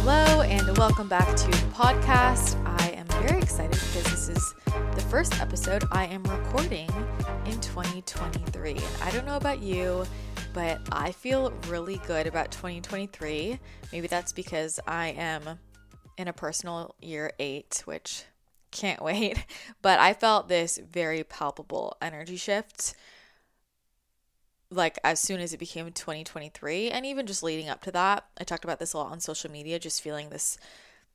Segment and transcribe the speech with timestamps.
[0.00, 2.56] Hello, and welcome back to the podcast.
[2.80, 4.54] I am very excited because this is
[4.94, 6.88] the first episode I am recording
[7.44, 8.70] in 2023.
[8.70, 10.06] And I don't know about you,
[10.54, 13.58] but I feel really good about 2023.
[13.92, 15.58] Maybe that's because I am
[16.16, 18.22] in a personal year eight, which
[18.70, 19.44] can't wait.
[19.82, 22.94] But I felt this very palpable energy shift
[24.70, 28.44] like as soon as it became 2023 and even just leading up to that i
[28.44, 30.58] talked about this a lot on social media just feeling this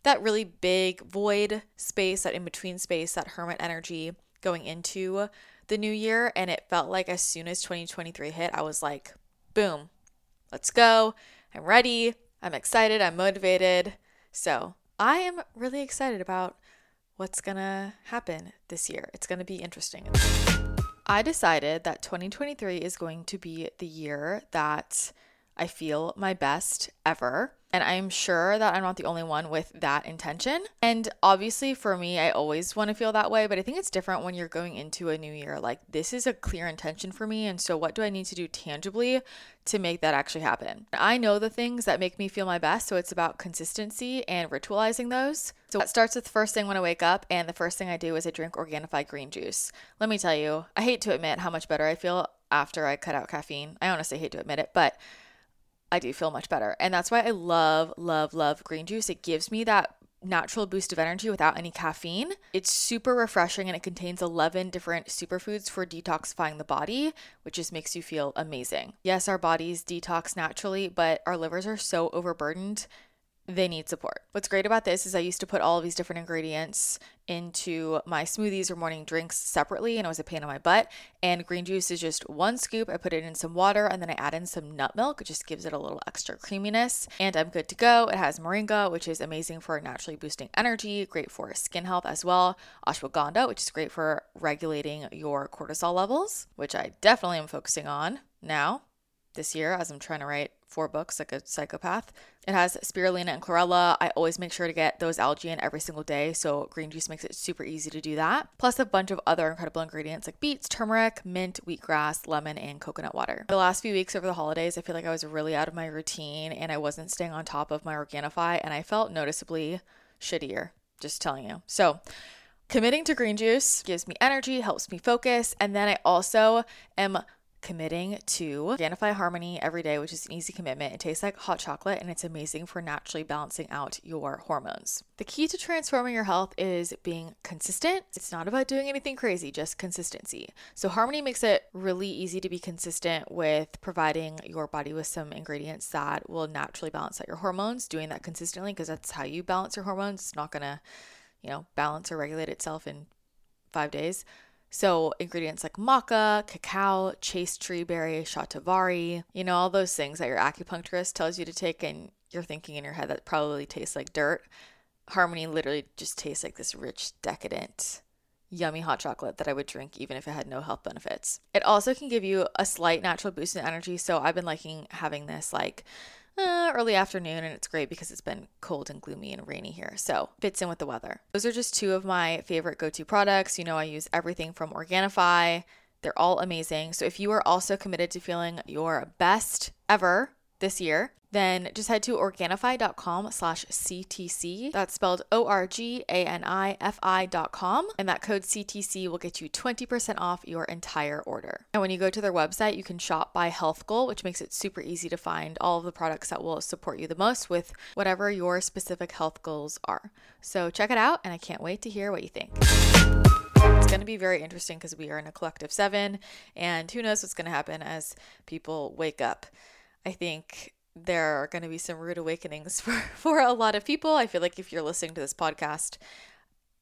[0.03, 5.29] that really big void space that in between space that hermit energy going into
[5.67, 6.31] the new year.
[6.35, 9.13] And it felt like as soon as 2023 hit i was like
[9.53, 9.89] boom
[10.51, 11.15] let's go.
[11.55, 12.13] I'm ready.
[12.41, 13.01] I'm excited.
[13.01, 13.93] I'm motivated.
[14.31, 16.57] So i am really excited about
[17.17, 19.09] what's gonna happen this year.
[19.13, 20.07] It's gonna be interesting
[21.13, 25.11] I decided that 2023 is going to be the year that
[25.55, 27.53] I feel my best ever.
[27.73, 30.63] And I'm sure that I'm not the only one with that intention.
[30.79, 33.89] And obviously, for me, I always want to feel that way, but I think it's
[33.89, 35.59] different when you're going into a new year.
[35.59, 37.47] Like, this is a clear intention for me.
[37.47, 39.21] And so, what do I need to do tangibly
[39.65, 40.85] to make that actually happen?
[40.93, 42.87] I know the things that make me feel my best.
[42.87, 45.51] So, it's about consistency and ritualizing those.
[45.69, 47.25] So, it starts with the first thing when I wake up.
[47.31, 49.71] And the first thing I do is I drink Organifi green juice.
[49.99, 52.97] Let me tell you, I hate to admit how much better I feel after I
[52.97, 53.77] cut out caffeine.
[53.81, 54.95] I honestly hate to admit it, but
[55.93, 56.75] I do feel much better.
[56.79, 59.11] And that's why I love, love, love green juice.
[59.11, 62.31] It gives me that natural boost of energy without any caffeine.
[62.51, 67.71] It's super refreshing and it contains 11 different superfoods for detoxifying the body, which just
[67.71, 68.93] makes you feel amazing.
[69.03, 72.87] Yes, our bodies detox naturally, but our livers are so overburdened
[73.47, 74.21] they need support.
[74.31, 77.99] What's great about this is I used to put all of these different ingredients into
[78.05, 80.89] my smoothies or morning drinks separately, and it was a pain in my butt.
[81.21, 82.89] And green juice is just one scoop.
[82.89, 85.21] I put it in some water and then I add in some nut milk.
[85.21, 88.07] It just gives it a little extra creaminess, and I'm good to go.
[88.07, 92.23] It has moringa, which is amazing for naturally boosting energy, great for skin health as
[92.23, 92.57] well.
[92.87, 98.19] Ashwagandha, which is great for regulating your cortisol levels, which I definitely am focusing on
[98.41, 98.83] now
[99.33, 102.11] this year as I'm trying to write four books like a psychopath.
[102.47, 103.95] It has spirulina and chlorella.
[104.01, 107.07] I always make sure to get those algae in every single day, so green juice
[107.07, 108.49] makes it super easy to do that.
[108.57, 113.15] Plus a bunch of other incredible ingredients like beets, turmeric, mint, wheatgrass, lemon, and coconut
[113.15, 113.45] water.
[113.47, 115.73] The last few weeks over the holidays, I feel like I was really out of
[115.73, 119.79] my routine and I wasn't staying on top of my Organifi, and I felt noticeably
[120.19, 121.61] shittier, just telling you.
[121.67, 121.99] So,
[122.67, 126.63] committing to green juice gives me energy, helps me focus, and then I also
[126.97, 127.19] am
[127.63, 130.93] committing to Organifi Harmony every day, which is an easy commitment.
[130.93, 135.03] It tastes like hot chocolate and it's amazing for naturally balancing out your hormones.
[135.17, 138.03] The key to transforming your health is being consistent.
[138.15, 140.49] It's not about doing anything crazy, just consistency.
[140.75, 145.31] So, Harmony makes it really easy to be consistent with providing your body with some
[145.31, 149.41] ingredients that will naturally balance out your hormones, doing that consistently because that's how you
[149.41, 150.21] balance your hormones.
[150.21, 150.81] It's not going to,
[151.41, 153.05] you know, balance or regulate itself in
[153.71, 154.25] five days.
[154.75, 160.27] So, ingredients like maca, cacao, chaste tree berry, shatavari, you know, all those things that
[160.27, 163.95] your acupuncturist tells you to take, and you're thinking in your head that probably tastes
[163.95, 164.41] like dirt.
[165.09, 168.01] Harmony literally just tastes like this rich, decadent,
[168.49, 171.39] yummy hot chocolate that I would drink even if it had no health benefits.
[171.53, 173.97] It also can give you a slight natural boost in energy.
[173.97, 175.83] So, I've been liking having this like
[176.37, 179.93] uh, early afternoon, and it's great because it's been cold and gloomy and rainy here.
[179.97, 181.21] So fits in with the weather.
[181.31, 183.57] Those are just two of my favorite go to products.
[183.59, 185.63] You know, I use everything from Organifi,
[186.03, 186.93] they're all amazing.
[186.93, 191.89] So if you are also committed to feeling your best ever this year, then just
[191.89, 194.71] head to Organifi.com slash CTC.
[194.71, 197.87] That's spelled O-R-G-A-N-I-F-I dot com.
[197.97, 201.65] And that code CTC will get you 20% off your entire order.
[201.73, 204.41] And when you go to their website, you can shop by health goal, which makes
[204.41, 207.49] it super easy to find all of the products that will support you the most
[207.49, 210.11] with whatever your specific health goals are.
[210.41, 212.51] So check it out, and I can't wait to hear what you think.
[212.59, 216.19] It's going to be very interesting because we are in a collective seven,
[216.55, 218.15] and who knows what's going to happen as
[218.45, 219.45] people wake up.
[220.05, 223.85] I think there are going to be some rude awakenings for, for a lot of
[223.85, 224.15] people.
[224.15, 225.97] I feel like if you're listening to this podcast,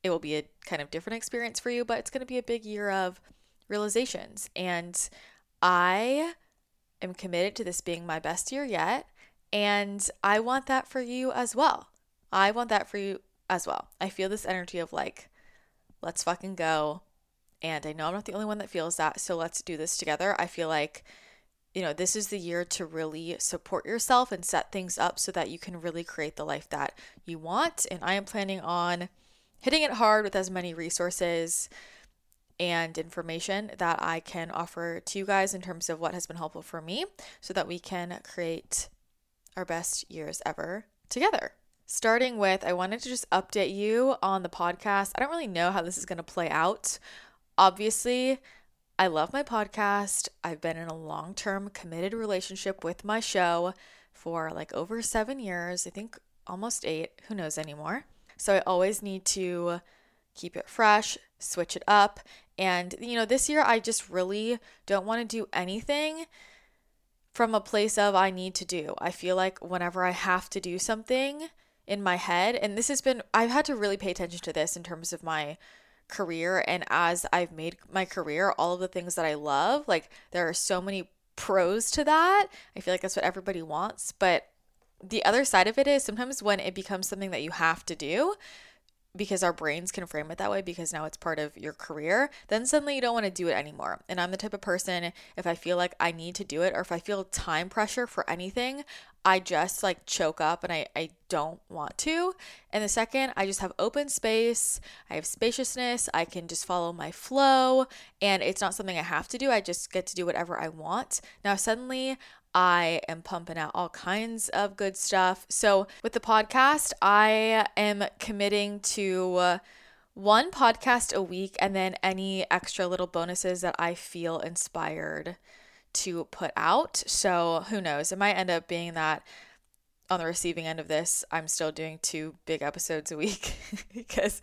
[0.04, 2.38] it will be a kind of different experience for you, but it's going to be
[2.38, 3.22] a big year of
[3.68, 4.50] realizations.
[4.56, 4.98] And
[5.62, 6.34] I
[7.02, 9.08] am committed to this being my best year yet.
[9.54, 11.90] And I want that for you as well.
[12.32, 13.20] I want that for you
[13.50, 13.90] as well.
[14.00, 15.30] I feel this energy of like,
[16.02, 17.02] let's fucking go.
[17.62, 19.20] And I know I'm not the only one that feels that.
[19.20, 20.36] So let's do this together.
[20.40, 21.04] I feel like
[21.74, 25.32] you know, this is the year to really support yourself and set things up so
[25.32, 27.86] that you can really create the life that you want.
[27.90, 29.10] And I am planning on
[29.60, 31.70] hitting it hard with as many resources
[32.60, 36.38] and information that I can offer to you guys in terms of what has been
[36.38, 37.06] helpful for me
[37.40, 38.90] so that we can create
[39.56, 41.54] our best years ever together.
[41.86, 45.12] Starting with, I wanted to just update you on the podcast.
[45.16, 47.00] I don't really know how this is going to play out.
[47.58, 48.40] Obviously,
[49.02, 50.30] I love my podcast.
[50.44, 53.74] I've been in a long term committed relationship with my show
[54.14, 58.06] for like over seven years, I think almost eight, who knows anymore.
[58.38, 59.82] So I always need to
[60.36, 62.20] keep it fresh, switch it up.
[62.60, 66.26] And, you know, this year I just really don't want to do anything
[67.34, 68.94] from a place of I need to do.
[69.00, 71.48] I feel like whenever I have to do something
[71.88, 74.78] in my head, and this has been, I've had to really pay attention to this
[74.78, 75.58] in terms of my
[76.12, 76.64] career.
[76.68, 80.48] And as I've made my career, all of the things that I love, like there
[80.48, 82.48] are so many pros to that.
[82.76, 84.12] I feel like that's what everybody wants.
[84.12, 84.48] But
[85.04, 87.96] the other side of it is sometimes when it becomes something that you have to
[87.96, 88.36] do,
[89.16, 92.30] because our brains can frame it that way because now it's part of your career,
[92.48, 94.02] then suddenly you don't want to do it anymore.
[94.08, 96.74] And I'm the type of person, if I feel like I need to do it
[96.74, 98.84] or if I feel time pressure for anything,
[99.24, 102.34] I just like choke up and I, I don't want to.
[102.72, 104.80] And the second, I just have open space,
[105.10, 107.86] I have spaciousness, I can just follow my flow,
[108.22, 109.52] and it's not something I have to do.
[109.52, 111.22] I just get to do whatever I want.
[111.46, 112.18] Now, suddenly,
[112.54, 115.46] I am pumping out all kinds of good stuff.
[115.50, 119.58] So, with the podcast, I am committing to uh,
[120.14, 125.38] one podcast a week and then any extra little bonuses that I feel inspired
[125.94, 127.04] to put out.
[127.08, 128.12] So, who knows?
[128.12, 129.24] It might end up being that
[130.12, 133.56] on the receiving end of this, I'm still doing two big episodes a week
[133.96, 134.42] because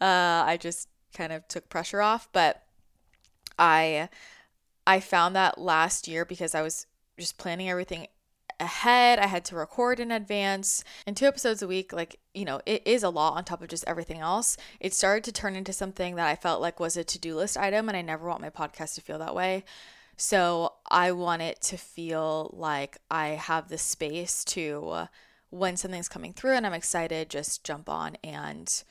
[0.00, 2.28] uh, I just kind of took pressure off.
[2.32, 2.64] But
[3.56, 4.08] I
[4.86, 6.86] I found that last year because I was
[7.18, 8.06] just planning everything
[8.60, 9.18] ahead.
[9.18, 11.92] I had to record in advance and two episodes a week.
[11.92, 14.56] Like, you know, it is a lot on top of just everything else.
[14.80, 17.56] It started to turn into something that I felt like was a to do list
[17.56, 19.64] item, and I never want my podcast to feel that way.
[20.16, 25.08] So I want it to feel like I have the space to,
[25.50, 28.82] when something's coming through and I'm excited, just jump on and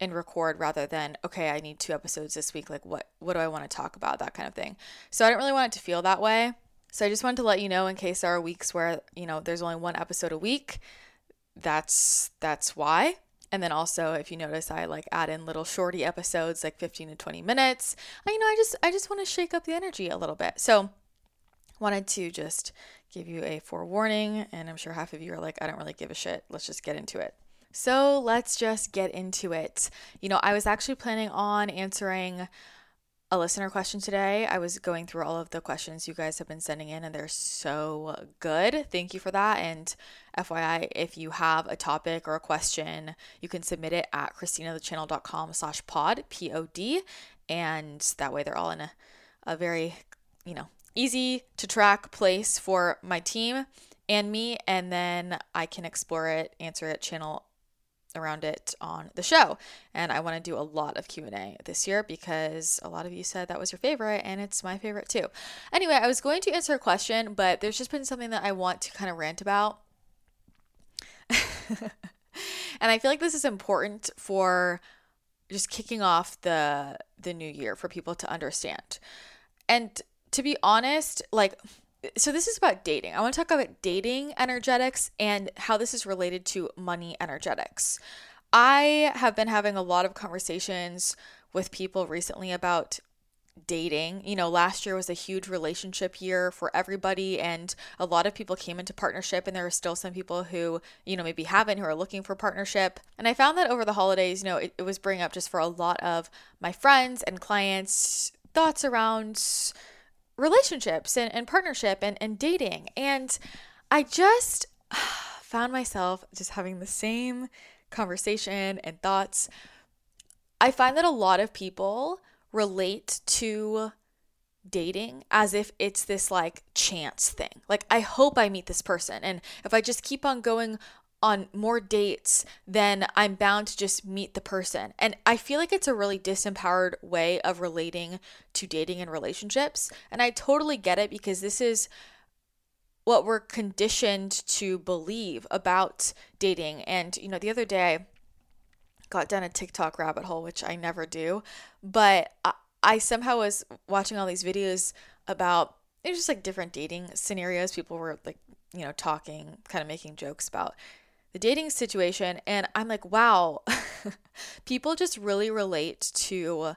[0.00, 3.38] and record rather than okay i need two episodes this week like what what do
[3.38, 4.74] i want to talk about that kind of thing
[5.10, 6.52] so i don't really want it to feel that way
[6.92, 9.24] so I just wanted to let you know in case there are weeks where, you
[9.24, 10.78] know, there's only one episode a week.
[11.56, 13.16] That's that's why.
[13.50, 17.08] And then also if you notice I like add in little shorty episodes like 15
[17.08, 17.96] to 20 minutes.
[18.26, 20.34] I, you know, I just I just want to shake up the energy a little
[20.34, 20.60] bit.
[20.60, 20.90] So
[21.80, 22.72] wanted to just
[23.10, 25.94] give you a forewarning and I'm sure half of you are like I don't really
[25.94, 26.44] give a shit.
[26.50, 27.34] Let's just get into it.
[27.72, 29.88] So let's just get into it.
[30.20, 32.48] You know, I was actually planning on answering
[33.32, 34.44] a listener question today.
[34.44, 37.14] I was going through all of the questions you guys have been sending in, and
[37.14, 38.84] they're so good.
[38.90, 39.56] Thank you for that.
[39.56, 39.96] And
[40.36, 45.54] FYI, if you have a topic or a question, you can submit it at christinathechannel.com
[45.54, 47.00] slash pod, P-O-D.
[47.48, 48.92] And that way they're all in a,
[49.46, 49.94] a very,
[50.44, 53.64] you know, easy to track place for my team
[54.10, 54.58] and me.
[54.68, 57.46] And then I can explore it, answer it, channel
[58.16, 59.58] around it on the show.
[59.94, 63.12] And i want to do a lot of q&a this year because a lot of
[63.12, 65.26] you said that was your favorite and it's my favorite too.
[65.72, 68.52] Anyway i was going to answer a question but there's just been something that i
[68.52, 69.78] want to kind of rant about.
[72.80, 74.80] And i feel like this is important for
[75.50, 78.98] just kicking off the the new year for people to understand.
[79.68, 80.00] And
[80.32, 81.54] to be honest like
[82.16, 83.14] so this is about dating.
[83.14, 87.98] I want to talk about dating energetics and how this is related to money energetics.
[88.52, 91.16] I have been having a lot of conversations
[91.52, 92.98] with people recently about
[93.66, 94.22] dating.
[94.26, 98.34] You know, last year was a huge relationship year for everybody, and a lot of
[98.34, 101.78] people came into partnership, and there are still some people who, you know, maybe haven't,
[101.78, 102.98] who are looking for partnership.
[103.18, 105.50] And I found that over the holidays, you know, it, it was bringing up just
[105.50, 106.30] for a lot of
[106.60, 109.36] my friends and clients thoughts around
[110.36, 112.88] relationships and, and partnership and, and dating.
[112.96, 113.38] And
[113.90, 114.66] I just
[115.42, 117.48] found myself just having the same
[117.90, 119.48] conversation and thoughts.
[120.60, 122.20] I find that a lot of people
[122.52, 123.92] relate to
[124.68, 127.62] dating as if it's this like chance thing.
[127.68, 129.22] Like, I hope I meet this person.
[129.22, 130.78] And if I just keep on going
[131.22, 134.92] on more dates, then I'm bound to just meet the person.
[134.98, 138.18] And I feel like it's a really disempowered way of relating
[138.54, 139.90] to dating and relationships.
[140.10, 141.88] And I totally get it because this is
[143.04, 146.82] what we're conditioned to believe about dating.
[146.82, 148.06] And, you know, the other day I
[149.10, 151.42] got down a TikTok rabbit hole, which I never do,
[151.82, 152.52] but I,
[152.82, 154.92] I somehow was watching all these videos
[155.28, 157.72] about it was just like different dating scenarios.
[157.72, 158.38] People were like,
[158.74, 160.74] you know, talking, kind of making jokes about
[161.32, 162.40] the dating situation.
[162.46, 163.62] And I'm like, wow,
[164.64, 166.74] people just really relate to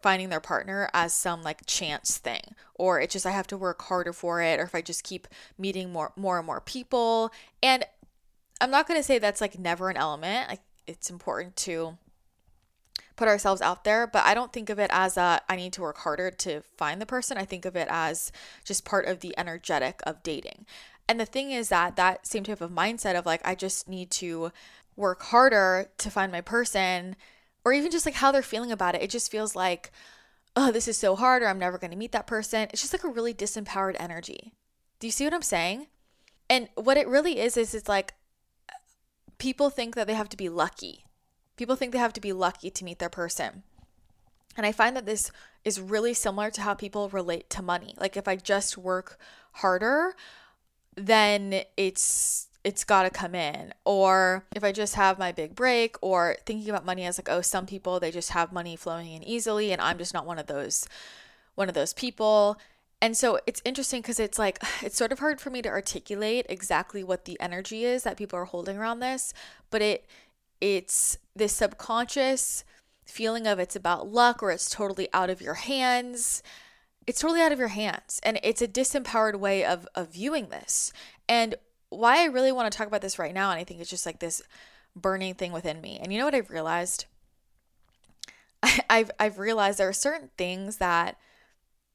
[0.00, 3.82] finding their partner as some like chance thing or it's just I have to work
[3.82, 5.26] harder for it or if I just keep
[5.58, 7.32] meeting more more and more people
[7.64, 7.84] and
[8.60, 10.48] I'm not going to say that's like never an element.
[10.48, 11.98] Like it's important to
[13.16, 15.82] put ourselves out there, but I don't think of it as a I need to
[15.82, 17.36] work harder to find the person.
[17.36, 18.32] I think of it as
[18.64, 20.66] just part of the energetic of dating.
[21.08, 24.10] And the thing is that that same type of mindset of like I just need
[24.12, 24.52] to
[24.96, 27.16] work harder to find my person
[27.64, 29.02] or even just like how they're feeling about it.
[29.02, 29.90] It just feels like
[30.56, 32.68] oh, this is so hard or I'm never going to meet that person.
[32.72, 34.54] It's just like a really disempowered energy.
[34.98, 35.86] Do you see what I'm saying?
[36.50, 38.14] And what it really is is it's like
[39.38, 41.04] people think that they have to be lucky.
[41.56, 43.62] People think they have to be lucky to meet their person.
[44.56, 45.30] And I find that this
[45.64, 47.94] is really similar to how people relate to money.
[47.96, 49.16] Like if I just work
[49.52, 50.16] harder,
[50.98, 53.72] then it's it's got to come in.
[53.84, 57.40] Or if I just have my big break or thinking about money as like oh
[57.40, 60.46] some people they just have money flowing in easily and I'm just not one of
[60.46, 60.86] those
[61.54, 62.58] one of those people.
[63.00, 66.46] And so it's interesting because it's like, it's sort of hard for me to articulate
[66.48, 69.34] exactly what the energy is that people are holding around this,
[69.70, 70.06] but it,
[70.60, 72.64] it's this subconscious
[73.04, 76.42] feeling of it's about luck or it's totally out of your hands.
[77.08, 78.20] It's totally out of your hands.
[78.22, 80.92] And it's a disempowered way of, of viewing this.
[81.26, 81.54] And
[81.88, 84.04] why I really want to talk about this right now, and I think it's just
[84.04, 84.42] like this
[84.94, 85.98] burning thing within me.
[85.98, 87.06] And you know what I've realized?
[88.62, 91.16] I, I've I've realized there are certain things that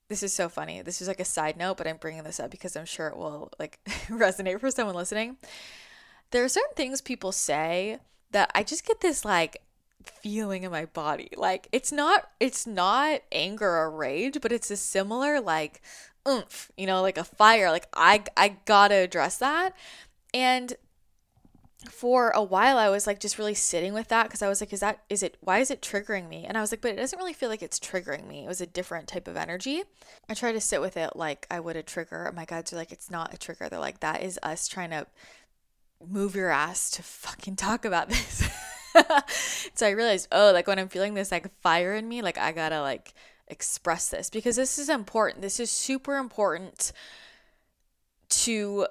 [0.10, 0.82] this is so funny.
[0.82, 3.16] This is like a side note, but I'm bringing this up because I'm sure it
[3.16, 3.80] will like
[4.10, 5.38] resonate for someone listening.
[6.32, 8.00] There are certain things people say
[8.32, 9.62] that I just get this like
[10.04, 11.30] feeling in my body.
[11.36, 15.82] Like it's not it's not anger or rage, but it's a similar like
[16.28, 17.72] oomph, you know, like a fire.
[17.72, 19.76] Like I I got to address that.
[20.34, 20.76] And
[21.90, 24.72] for a while I was like just really sitting with that because I was like,
[24.72, 26.46] is that is it why is it triggering me?
[26.46, 28.46] And I was like, but it doesn't really feel like it's triggering me.
[28.46, 29.84] It was a different type of energy.
[30.30, 32.30] I try to sit with it like I would a trigger.
[32.32, 33.70] Oh my guides are like, it's not a trigger.
[33.70, 35.08] They're like, that is us trying to
[36.06, 38.50] move your ass to fucking talk about this.
[39.74, 42.52] so I realized, oh, like when I'm feeling this like fire in me, like I
[42.52, 43.14] gotta like
[43.48, 45.42] express this because this is important.
[45.42, 46.92] This is super important
[48.30, 48.88] to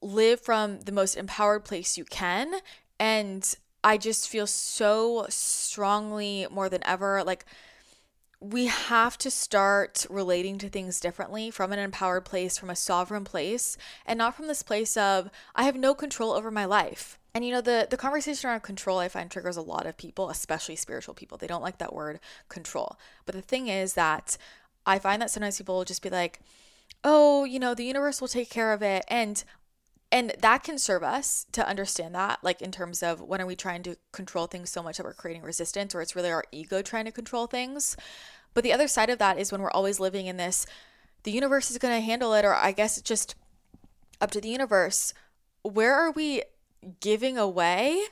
[0.00, 2.54] live from the most empowered place you can.
[2.98, 7.44] And I just feel so strongly more than ever like
[8.40, 13.24] we have to start relating to things differently from an empowered place, from a sovereign
[13.24, 17.18] place, and not from this place of I have no control over my life.
[17.34, 20.30] And you know, the the conversation around control I find triggers a lot of people,
[20.30, 21.36] especially spiritual people.
[21.36, 22.96] They don't like that word control.
[23.26, 24.36] But the thing is that
[24.86, 26.40] I find that sometimes people will just be like,
[27.02, 29.42] "Oh, you know, the universe will take care of it." And
[30.12, 33.56] and that can serve us to understand that like in terms of when are we
[33.56, 36.82] trying to control things so much that we're creating resistance or it's really our ego
[36.82, 37.96] trying to control things
[38.54, 40.66] but the other side of that is when we're always living in this
[41.24, 43.34] the universe is going to handle it or i guess it's just
[44.20, 45.12] up to the universe
[45.62, 46.42] where are we
[47.00, 48.02] giving away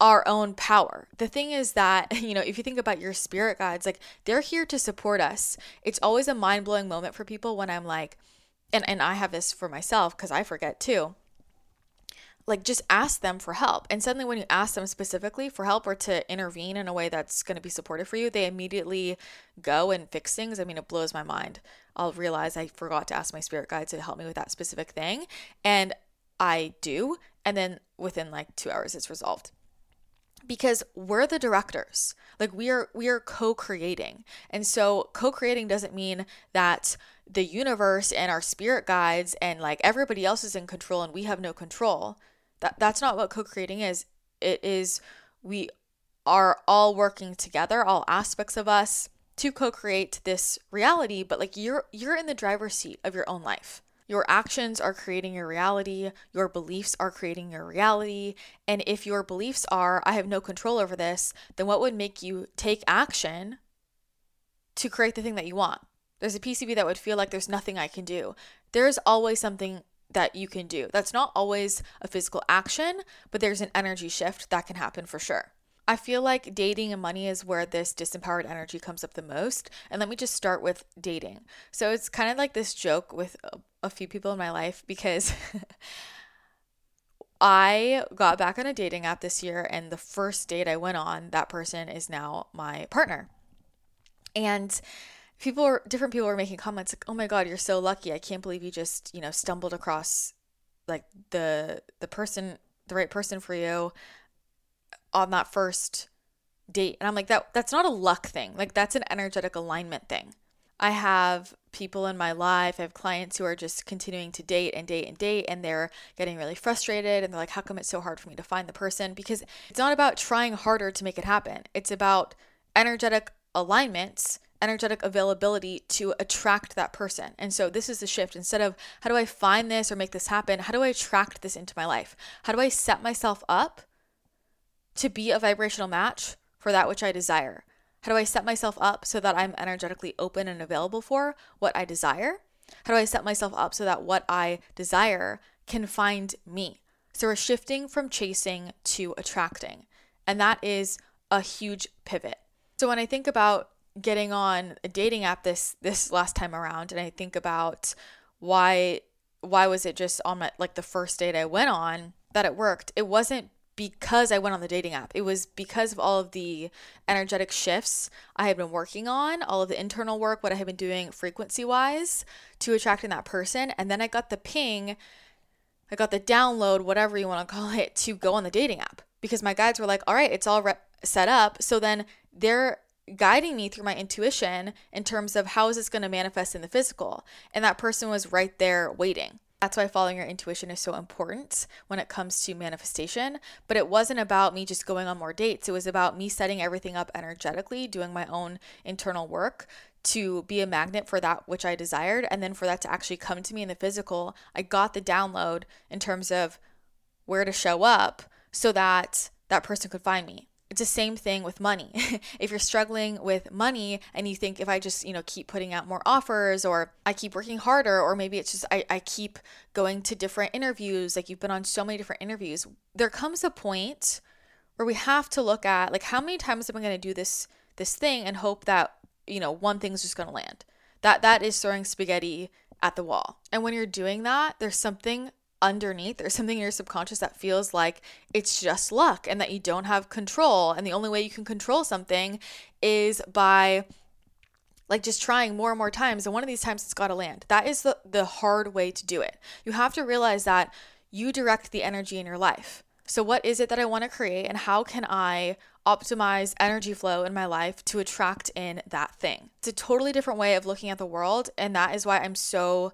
[0.00, 1.08] our own power.
[1.18, 4.40] The thing is that, you know, if you think about your spirit guides, like they're
[4.40, 5.56] here to support us.
[5.82, 8.16] It's always a mind blowing moment for people when I'm like,
[8.72, 11.14] and and I have this for myself cuz I forget too.
[12.46, 13.86] Like just ask them for help.
[13.90, 17.08] And suddenly when you ask them specifically for help or to intervene in a way
[17.08, 19.18] that's going to be supportive for you, they immediately
[19.60, 20.58] go and fix things.
[20.58, 21.60] I mean, it blows my mind.
[21.94, 24.92] I'll realize I forgot to ask my spirit guide to help me with that specific
[24.92, 25.26] thing,
[25.64, 25.94] and
[26.40, 27.16] I do,
[27.48, 29.50] and then within like 2 hours it's resolved
[30.46, 36.26] because we're the directors like we are we are co-creating and so co-creating doesn't mean
[36.52, 36.96] that
[37.30, 41.24] the universe and our spirit guides and like everybody else is in control and we
[41.24, 42.18] have no control.
[42.60, 44.06] That that's not what co-creating is.
[44.40, 45.00] It is
[45.42, 45.68] we
[46.24, 51.84] are all working together, all aspects of us to co-create this reality, but like you're
[51.92, 53.82] you're in the driver's seat of your own life.
[54.08, 58.34] Your actions are creating your reality, your beliefs are creating your reality,
[58.66, 62.22] and if your beliefs are I have no control over this, then what would make
[62.22, 63.58] you take action
[64.76, 65.82] to create the thing that you want?
[66.20, 68.34] There's a PCB that would feel like there's nothing I can do.
[68.72, 70.88] There's always something that you can do.
[70.92, 75.18] That's not always a physical action, but there's an energy shift that can happen for
[75.18, 75.52] sure.
[75.86, 79.70] I feel like dating and money is where this disempowered energy comes up the most.
[79.90, 81.40] And let me just start with dating.
[81.70, 84.82] So it's kind of like this joke with uh, a, few people in my life
[84.86, 85.32] because
[87.40, 90.96] I got back on a dating app this year, and the first date I went
[90.96, 93.28] on, that person is now my partner.
[94.34, 94.80] And
[95.38, 98.12] people were different people were making comments like, "Oh my god, you're so lucky.
[98.12, 100.34] I can't believe you just, you know, stumbled across
[100.86, 102.58] like the the person,
[102.88, 103.92] the right person for you
[105.12, 106.08] on that first
[106.70, 108.54] date." And I'm like, "That that's not a luck thing.
[108.56, 110.34] Like that's an energetic alignment thing."
[110.80, 112.76] I have people in my life.
[112.78, 115.90] I have clients who are just continuing to date and date and date, and they're
[116.16, 117.24] getting really frustrated.
[117.24, 119.14] And they're like, how come it's so hard for me to find the person?
[119.14, 122.34] Because it's not about trying harder to make it happen, it's about
[122.76, 127.32] energetic alignments energetic availability to attract that person.
[127.38, 128.34] And so this is the shift.
[128.34, 131.42] Instead of how do I find this or make this happen, how do I attract
[131.42, 132.16] this into my life?
[132.44, 133.82] How do I set myself up
[134.96, 137.64] to be a vibrational match for that which I desire?
[138.08, 141.76] How do I set myself up so that I'm energetically open and available for what
[141.76, 142.38] I desire?
[142.86, 146.80] How do I set myself up so that what I desire can find me?
[147.12, 149.84] So we're shifting from chasing to attracting.
[150.26, 150.96] And that is
[151.30, 152.38] a huge pivot.
[152.78, 153.68] So when I think about
[154.00, 157.94] getting on a dating app this this last time around and I think about
[158.38, 159.02] why
[159.42, 162.56] why was it just on my like the first date I went on that it
[162.56, 162.90] worked?
[162.96, 165.12] It wasn't because I went on the dating app.
[165.14, 166.68] It was because of all of the
[167.06, 170.66] energetic shifts I had been working on, all of the internal work, what I had
[170.66, 172.24] been doing frequency wise
[172.58, 173.70] to attracting that person.
[173.78, 174.96] And then I got the ping,
[175.92, 178.80] I got the download, whatever you want to call it, to go on the dating
[178.80, 181.62] app because my guides were like, all right, it's all re- set up.
[181.62, 182.78] So then they're
[183.14, 186.62] guiding me through my intuition in terms of how is this going to manifest in
[186.62, 187.24] the physical.
[187.54, 189.38] And that person was right there waiting.
[189.60, 193.38] That's why following your intuition is so important when it comes to manifestation.
[193.66, 195.68] But it wasn't about me just going on more dates.
[195.68, 199.66] It was about me setting everything up energetically, doing my own internal work
[200.04, 202.26] to be a magnet for that which I desired.
[202.30, 205.00] And then for that to actually come to me in the physical, I got the
[205.00, 206.60] download in terms of
[207.26, 208.22] where to show up
[208.52, 211.90] so that that person could find me it's the same thing with money.
[212.38, 215.72] if you're struggling with money and you think if I just, you know, keep putting
[215.72, 219.38] out more offers or I keep working harder, or maybe it's just I, I keep
[219.72, 223.50] going to different interviews, like you've been on so many different interviews, there comes a
[223.50, 224.20] point
[224.76, 227.48] where we have to look at like how many times am I gonna do this
[227.76, 228.94] this thing and hope that,
[229.26, 230.64] you know, one thing's just gonna land.
[231.00, 232.50] That that is throwing spaghetti
[232.82, 233.40] at the wall.
[233.50, 237.74] And when you're doing that, there's something underneath there's something in your subconscious that feels
[237.74, 238.00] like
[238.32, 240.72] it's just luck and that you don't have control.
[240.72, 242.38] And the only way you can control something
[242.82, 243.84] is by
[244.88, 246.26] like just trying more and more times.
[246.26, 247.44] And one of these times it's got to land.
[247.48, 249.36] That is the the hard way to do it.
[249.64, 250.72] You have to realize that
[251.10, 252.82] you direct the energy in your life.
[253.06, 256.92] So what is it that i want to create and how can i optimize energy
[256.92, 259.48] flow in my life to attract in that thing?
[259.58, 262.34] It's a totally different way of looking at the world and that is why i'm
[262.34, 262.92] so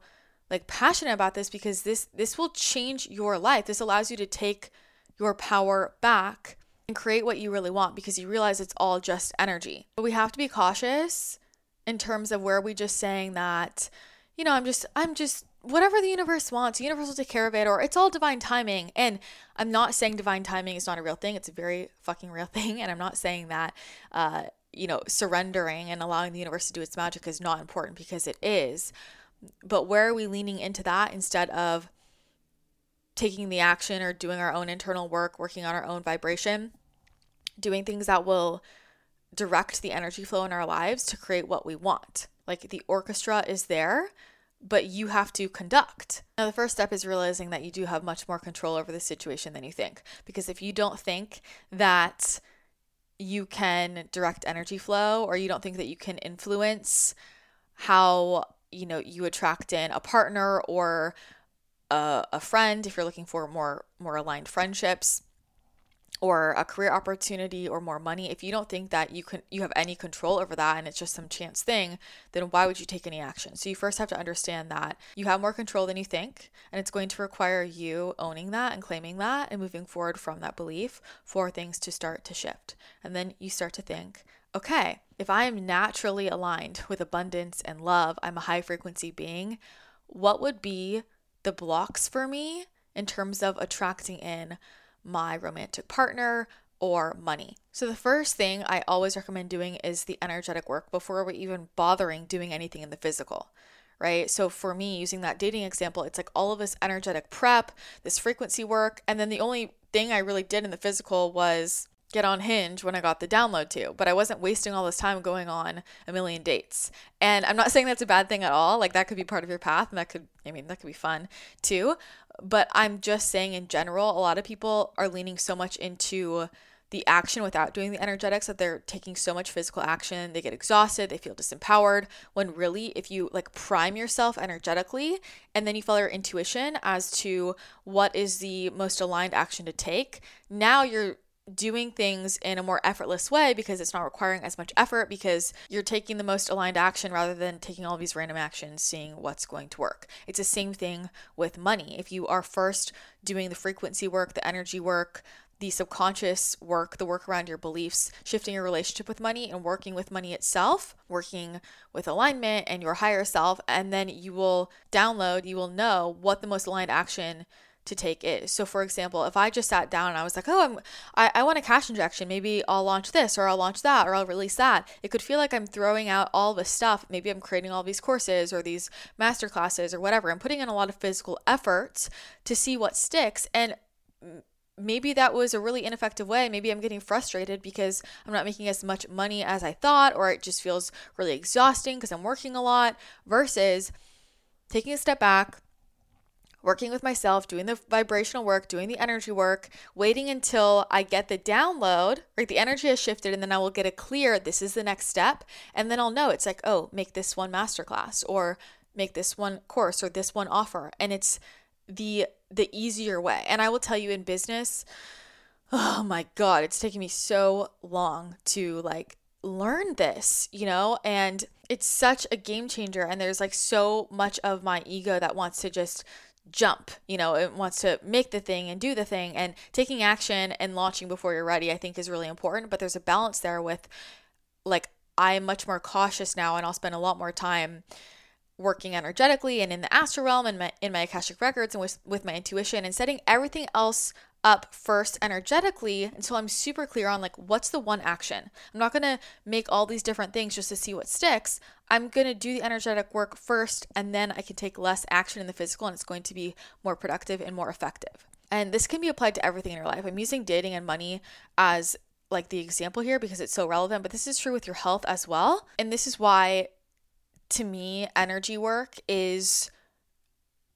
[0.55, 3.67] like passionate about this because this this will change your life.
[3.67, 4.71] This allows you to take
[5.19, 9.33] your power back and create what you really want because you realize it's all just
[9.39, 9.89] energy.
[9.97, 11.39] But we have to be cautious
[11.87, 13.91] in terms of where we just saying that,
[14.37, 17.49] you know, I'm just I'm just whatever the universe wants, the universe will take care
[17.49, 18.93] of it, or it's all divine timing.
[18.95, 19.19] And
[19.57, 21.35] I'm not saying divine timing is not a real thing.
[21.35, 22.81] It's a very fucking real thing.
[22.81, 23.75] And I'm not saying that
[24.13, 24.45] uh,
[24.77, 28.27] you know, surrendering and allowing the universe to do its magic is not important because
[28.27, 28.93] it is.
[29.63, 31.89] But where are we leaning into that instead of
[33.15, 36.73] taking the action or doing our own internal work, working on our own vibration,
[37.59, 38.63] doing things that will
[39.35, 42.27] direct the energy flow in our lives to create what we want?
[42.47, 44.11] Like the orchestra is there,
[44.61, 46.23] but you have to conduct.
[46.39, 49.01] Now, the first step is realizing that you do have much more control over the
[49.01, 50.03] situation than you think.
[50.25, 52.41] Because if you don't think that
[53.19, 57.15] you can direct energy flow or you don't think that you can influence
[57.75, 61.15] how you know you attract in a partner or
[61.91, 65.23] a, a friend if you're looking for more more aligned friendships
[66.21, 69.63] or a career opportunity or more money if you don't think that you can you
[69.63, 71.99] have any control over that and it's just some chance thing
[72.33, 73.57] then why would you take any action?
[73.57, 76.81] So you first have to understand that you have more control than you think and
[76.81, 80.57] it's going to require you owning that and claiming that and moving forward from that
[80.57, 82.75] belief for things to start to shift.
[83.03, 87.81] And then you start to think okay, if I am naturally aligned with abundance and
[87.81, 89.59] love, I'm a high frequency being,
[90.07, 91.03] what would be
[91.43, 94.59] the blocks for me in terms of attracting in
[95.03, 96.49] my romantic partner
[96.81, 97.57] or money?
[97.73, 101.69] So, the first thing I always recommend doing is the energetic work before we're even
[101.77, 103.49] bothering doing anything in the physical
[104.01, 104.31] right?
[104.31, 108.19] So for me, using that dating example, it's like all of this energetic prep, this
[108.19, 112.25] frequency work, and then the only thing I really did in the physical was get
[112.25, 115.21] on Hinge when I got the download to, but I wasn't wasting all this time
[115.21, 116.93] going on a million dates.
[117.21, 118.79] And I'm not saying that's a bad thing at all.
[118.79, 120.87] Like that could be part of your path and that could I mean that could
[120.87, 121.29] be fun
[121.61, 121.97] too.
[122.41, 126.49] But I'm just saying in general, a lot of people are leaning so much into
[126.91, 130.53] the action without doing the energetics that they're taking so much physical action they get
[130.53, 135.19] exhausted they feel disempowered when really if you like prime yourself energetically
[135.57, 139.73] and then you follow your intuition as to what is the most aligned action to
[139.73, 141.17] take now you're
[141.53, 145.53] doing things in a more effortless way because it's not requiring as much effort because
[145.69, 149.45] you're taking the most aligned action rather than taking all these random actions, seeing what's
[149.45, 150.07] going to work.
[150.27, 151.99] It's the same thing with money.
[151.99, 155.23] If you are first doing the frequency work, the energy work,
[155.61, 159.95] the subconscious work, the work around your beliefs, shifting your relationship with money and working
[159.95, 161.61] with money itself, working
[161.93, 166.41] with alignment and your higher self, and then you will download, you will know what
[166.41, 167.47] the most aligned action
[167.85, 168.51] to take is.
[168.51, 170.81] So for example, if I just sat down and I was like, oh, I'm,
[171.15, 174.15] I, I want a cash injection, maybe I'll launch this or I'll launch that or
[174.15, 174.89] I'll release that.
[175.03, 177.07] It could feel like I'm throwing out all the stuff.
[177.11, 180.31] Maybe I'm creating all these courses or these master classes or whatever.
[180.31, 182.09] I'm putting in a lot of physical efforts
[182.45, 183.47] to see what sticks.
[183.53, 183.75] And
[184.79, 186.49] maybe that was a really ineffective way.
[186.49, 190.31] Maybe I'm getting frustrated because I'm not making as much money as I thought, or
[190.31, 193.93] it just feels really exhausting because I'm working a lot versus
[194.69, 195.59] taking a step back,
[196.65, 201.29] working with myself, doing the vibrational work, doing the energy work, waiting until I get
[201.29, 202.49] the download, right?
[202.49, 205.07] The energy has shifted, and then I will get a clear, this is the next
[205.07, 205.45] step.
[205.75, 208.59] And then I'll know it's like, oh, make this one masterclass or
[208.97, 210.91] make this one course or this one offer.
[210.99, 211.39] And it's
[211.87, 213.45] the the easier way.
[213.47, 214.85] And I will tell you in business,
[215.73, 220.99] oh my god, it's taken me so long to like learn this, you know?
[221.05, 225.35] And it's such a game changer and there's like so much of my ego that
[225.37, 226.05] wants to just
[226.51, 229.37] jump you know it wants to make the thing and do the thing.
[229.37, 232.71] And taking action and launching before you're ready i think is really important.
[232.71, 233.89] But there's a balance there with
[234.65, 237.85] like i'm much more cautious now and i'll spend a lot more time
[238.57, 241.99] working energetically and in the astral realm and my, in my akashic records and with,
[242.05, 244.13] with my intuition and setting everything else
[244.45, 248.51] up first energetically until I'm super clear on like what's the one action.
[248.73, 251.59] I'm not going to make all these different things just to see what sticks.
[251.91, 255.41] I'm going to do the energetic work first and then I can take less action
[255.41, 256.55] in the physical and it's going to be
[256.85, 258.27] more productive and more effective.
[258.51, 260.05] And this can be applied to everything in your life.
[260.07, 261.23] I'm using dating and money
[261.57, 261.97] as
[262.31, 265.05] like the example here because it's so relevant, but this is true with your health
[265.07, 265.67] as well.
[265.79, 266.69] And this is why
[267.51, 269.71] to me energy work is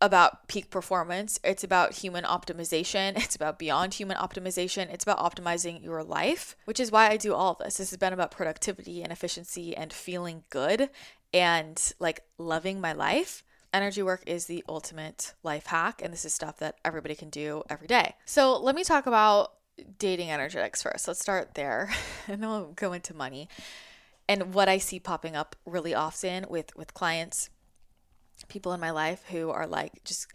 [0.00, 1.40] about peak performance.
[1.42, 3.16] It's about human optimization.
[3.16, 4.92] It's about beyond human optimization.
[4.92, 7.78] It's about optimizing your life, which is why I do all of this.
[7.78, 10.90] This has been about productivity and efficiency and feeling good
[11.34, 13.42] and like loving my life.
[13.72, 17.62] Energy work is the ultimate life hack, and this is stuff that everybody can do
[17.68, 18.14] every day.
[18.24, 19.52] So, let me talk about
[19.98, 21.06] dating energetics first.
[21.06, 21.90] Let's start there,
[22.28, 23.46] and then we'll go into money.
[24.26, 27.50] And what I see popping up really often with with clients
[28.46, 30.28] people in my life who are like just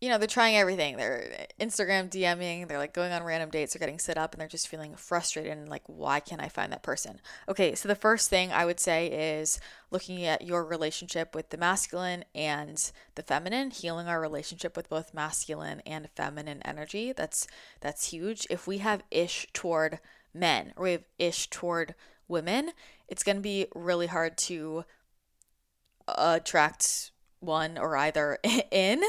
[0.00, 0.98] you know, they're trying everything.
[0.98, 4.48] They're Instagram DMing, they're like going on random dates, they're getting set up and they're
[4.48, 7.22] just feeling frustrated and like why can't I find that person?
[7.48, 9.58] Okay, so the first thing I would say is
[9.90, 15.14] looking at your relationship with the masculine and the feminine, healing our relationship with both
[15.14, 17.12] masculine and feminine energy.
[17.12, 17.46] That's
[17.80, 18.46] that's huge.
[18.50, 20.00] If we have ish toward
[20.34, 21.94] men or we have ish toward
[22.28, 22.72] women,
[23.08, 24.84] it's going to be really hard to
[26.06, 27.10] attract
[27.44, 28.38] one or either
[28.70, 29.02] in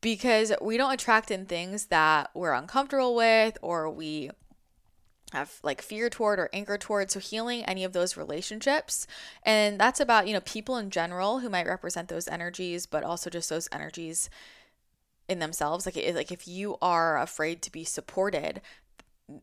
[0.00, 4.30] because we don't attract in things that we're uncomfortable with or we
[5.32, 7.10] have like fear toward or anger toward.
[7.10, 9.06] So healing any of those relationships
[9.42, 13.28] and that's about you know people in general who might represent those energies but also
[13.28, 14.30] just those energies
[15.28, 15.84] in themselves.
[15.84, 18.62] Like like if you are afraid to be supported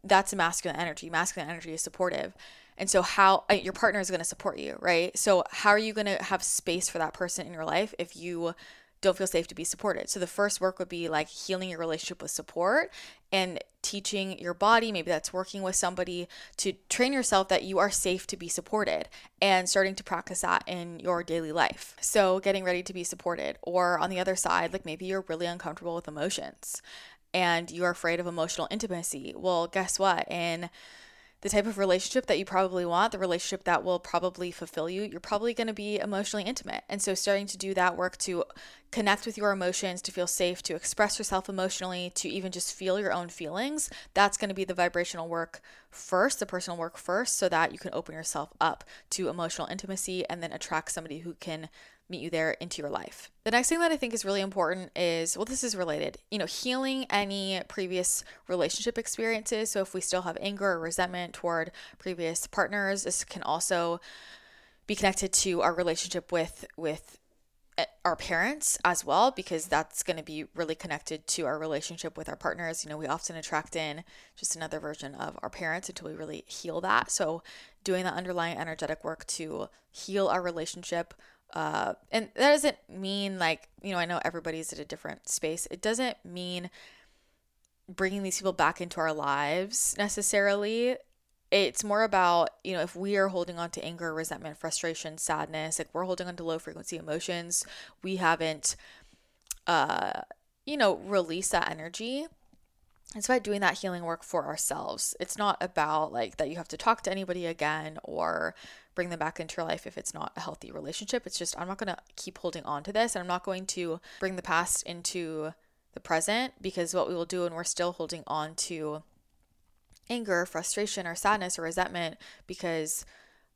[0.04, 1.12] that's a masculine energy.
[1.12, 2.34] Masculine energy is supportive
[2.78, 5.18] and so, how uh, your partner is going to support you, right?
[5.18, 8.16] So, how are you going to have space for that person in your life if
[8.16, 8.54] you
[9.02, 10.10] don't feel safe to be supported?
[10.10, 12.92] So, the first work would be like healing your relationship with support
[13.32, 17.92] and teaching your body, maybe that's working with somebody to train yourself that you are
[17.92, 19.08] safe to be supported
[19.42, 21.96] and starting to practice that in your daily life.
[22.02, 23.58] So, getting ready to be supported.
[23.62, 26.82] Or on the other side, like maybe you're really uncomfortable with emotions
[27.34, 29.34] and you're afraid of emotional intimacy.
[29.36, 30.30] Well, guess what?
[30.30, 30.70] In
[31.46, 35.04] the type of relationship that you probably want, the relationship that will probably fulfill you,
[35.04, 36.84] you're probably going to be emotionally intimate.
[36.90, 38.46] And so, starting to do that work to
[38.90, 43.00] connect with your emotions, to feel safe, to express yourself emotionally, to even just feel
[43.00, 47.38] your own feelings, that's going to be the vibrational work first, the personal work first,
[47.38, 51.36] so that you can open yourself up to emotional intimacy and then attract somebody who
[51.36, 51.70] can
[52.10, 53.32] meet you there into your life.
[53.44, 56.38] The next thing that I think is really important is well, this is related, you
[56.38, 59.72] know, healing any previous relationship experiences.
[59.72, 64.00] So if we still have anger or resentment toward previous partners, this can also
[64.88, 67.18] be connected to our relationship with with
[67.78, 72.18] eh, our parents as well because that's going to be really connected to our relationship
[72.18, 74.04] with our partners you know we often attract in
[74.36, 77.42] just another version of our parents until we really heal that so
[77.84, 81.14] doing the underlying energetic work to heal our relationship
[81.54, 85.68] uh, and that doesn't mean like you know i know everybody's at a different space
[85.72, 86.70] it doesn't mean
[87.88, 90.98] bringing these people back into our lives necessarily.
[91.52, 95.80] It's more about, you know, if we are holding on to anger, resentment, frustration, sadness,
[95.80, 97.66] like we're holding on to low frequency emotions,
[98.04, 98.76] we haven't,
[99.68, 100.22] uh,
[100.66, 102.28] you know, released that energy
[103.16, 105.16] it's about doing that healing work for ourselves.
[105.20, 108.56] It's not about like that you have to talk to anybody again or
[108.96, 111.28] bring them back into your life if it's not a healthy relationship.
[111.28, 113.66] It's just, I'm not going to keep holding on to this and I'm not going
[113.68, 115.54] to bring the past into
[115.94, 119.04] the present because what we will do when we're still holding on to
[120.10, 123.06] anger, frustration, or sadness or resentment because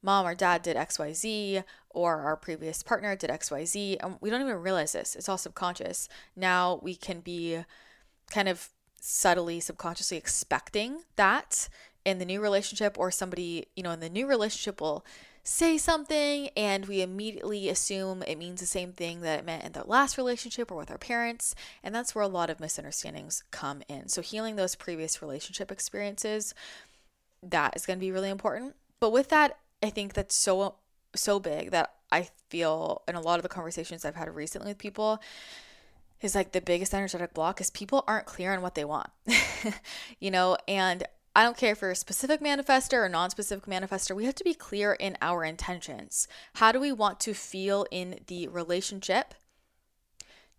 [0.01, 4.57] mom or dad did XYZ or our previous partner did XYZ and we don't even
[4.57, 5.15] realize this.
[5.15, 6.07] It's all subconscious.
[6.35, 7.63] Now we can be
[8.29, 8.69] kind of
[9.01, 11.69] subtly, subconsciously expecting that
[12.05, 15.05] in the new relationship, or somebody, you know, in the new relationship will
[15.43, 19.71] say something and we immediately assume it means the same thing that it meant in
[19.71, 21.55] their last relationship or with our parents.
[21.83, 24.09] And that's where a lot of misunderstandings come in.
[24.09, 26.53] So, healing those previous relationship experiences,
[27.41, 28.75] that is going to be really important.
[28.99, 30.75] But with that, I think that's so,
[31.15, 34.77] so big that I feel in a lot of the conversations I've had recently with
[34.77, 35.21] people
[36.21, 39.09] is like the biggest energetic block is people aren't clear on what they want.
[40.19, 41.03] you know, and
[41.35, 44.43] I don't care if you're a specific manifester or non specific manifester, we have to
[44.43, 46.27] be clear in our intentions.
[46.55, 49.33] How do we want to feel in the relationship?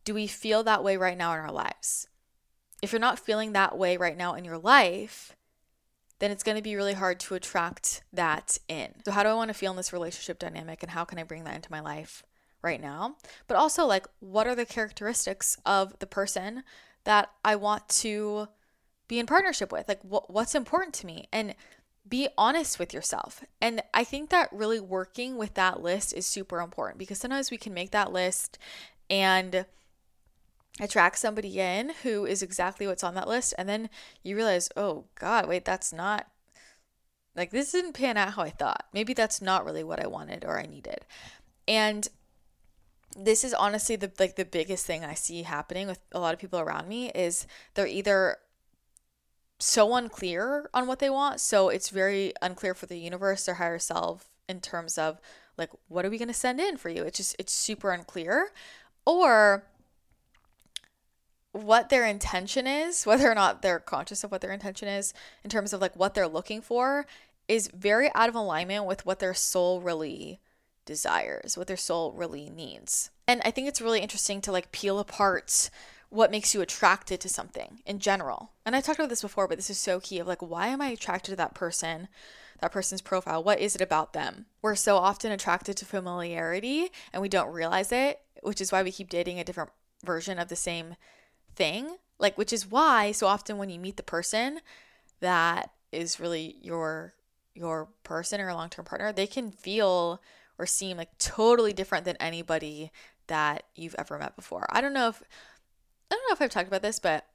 [0.05, 2.09] Do we feel that way right now in our lives?
[2.83, 5.37] If you're not feeling that way right now in your life,
[6.19, 8.95] then it's going to be really hard to attract that in.
[9.05, 11.25] So, how do I want to feel in this relationship dynamic and how can I
[11.25, 12.23] bring that into my life?
[12.63, 16.63] right now, but also like what are the characteristics of the person
[17.05, 18.49] that I want to
[19.11, 19.89] be in partnership with?
[19.89, 21.29] Like what what's important to me?
[21.33, 21.55] And
[22.09, 23.45] be honest with yourself.
[23.61, 27.59] And I think that really working with that list is super important because sometimes we
[27.59, 28.57] can make that list
[29.11, 29.67] and
[30.81, 33.91] attract somebody in who is exactly what's on that list and then
[34.23, 36.29] you realize, "Oh god, wait, that's not
[37.35, 38.87] like this didn't pan out how I thought.
[38.95, 41.05] Maybe that's not really what I wanted or I needed."
[41.67, 42.09] And
[43.17, 46.41] this is honestly the like the biggest thing I see happening with a lot of
[46.41, 48.39] people around me is they're either
[49.61, 53.79] so unclear on what they want, so it's very unclear for the universe or higher
[53.79, 55.21] self in terms of
[55.57, 57.03] like what are we going to send in for you?
[57.05, 58.51] It's just it's super unclear
[59.07, 59.65] or
[61.53, 65.13] what their intention is, whether or not they're conscious of what their intention is
[65.45, 67.07] in terms of like what they're looking for
[67.49, 70.41] is very out of alignment with what their soul really
[70.87, 73.11] desires, what their soul really needs.
[73.27, 75.71] And I think it's really interesting to like peel apart
[76.11, 78.51] what makes you attracted to something in general.
[78.67, 80.83] And I talked about this before, but this is so key of like, why am
[80.83, 82.09] I attracted to that person,
[82.61, 83.43] that person's profile?
[83.43, 84.47] What is it about them?
[84.61, 88.91] We're so often attracted to familiarity and we don't realize it, which is why we
[88.91, 89.71] keep dating a different
[90.05, 90.97] version of the same
[91.55, 91.97] thing.
[92.19, 94.61] Like, which is why so often when you meet the person
[95.21, 97.15] that is really your
[97.55, 100.23] your person or a long-term partner, they can feel
[100.59, 102.91] or seem like totally different than anybody
[103.27, 104.67] that you've ever met before.
[104.71, 105.23] I don't know if
[106.11, 107.27] I don't know if I've talked about this, but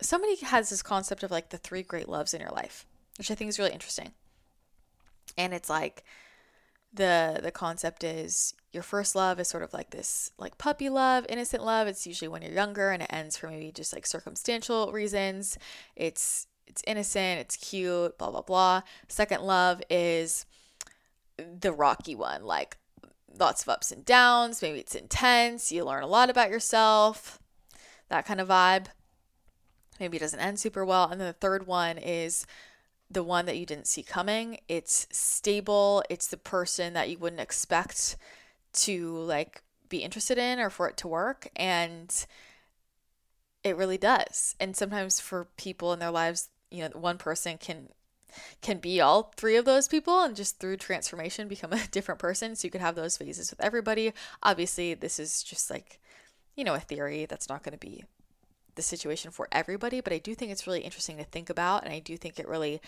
[0.00, 2.86] somebody has this concept of like the three great loves in your life,
[3.18, 4.12] which I think is really interesting.
[5.36, 6.04] And it's like
[6.92, 11.26] the the concept is your first love is sort of like this like puppy love,
[11.28, 11.88] innocent love.
[11.88, 15.58] It's usually when you're younger and it ends for maybe just like circumstantial reasons.
[15.96, 18.82] It's it's innocent, it's cute, blah blah blah.
[19.08, 20.46] Second love is
[21.36, 22.76] the rocky one, like
[23.38, 24.62] lots of ups and downs.
[24.62, 25.72] Maybe it's intense.
[25.72, 27.40] You learn a lot about yourself,
[28.14, 28.86] that kind of vibe.
[29.98, 31.08] Maybe it doesn't end super well.
[31.10, 32.46] And then the third one is
[33.10, 34.58] the one that you didn't see coming.
[34.68, 36.04] It's stable.
[36.08, 38.16] It's the person that you wouldn't expect
[38.74, 41.48] to like be interested in or for it to work.
[41.56, 42.26] And
[43.64, 44.54] it really does.
[44.60, 47.88] And sometimes for people in their lives, you know, one person can
[48.62, 52.54] can be all three of those people and just through transformation become a different person.
[52.54, 54.12] So you could have those phases with everybody.
[54.42, 56.00] Obviously, this is just like,
[56.56, 58.04] you know, a theory that's not going to be
[58.74, 61.84] the situation for everybody, but I do think it's really interesting to think about.
[61.84, 62.80] And I do think it really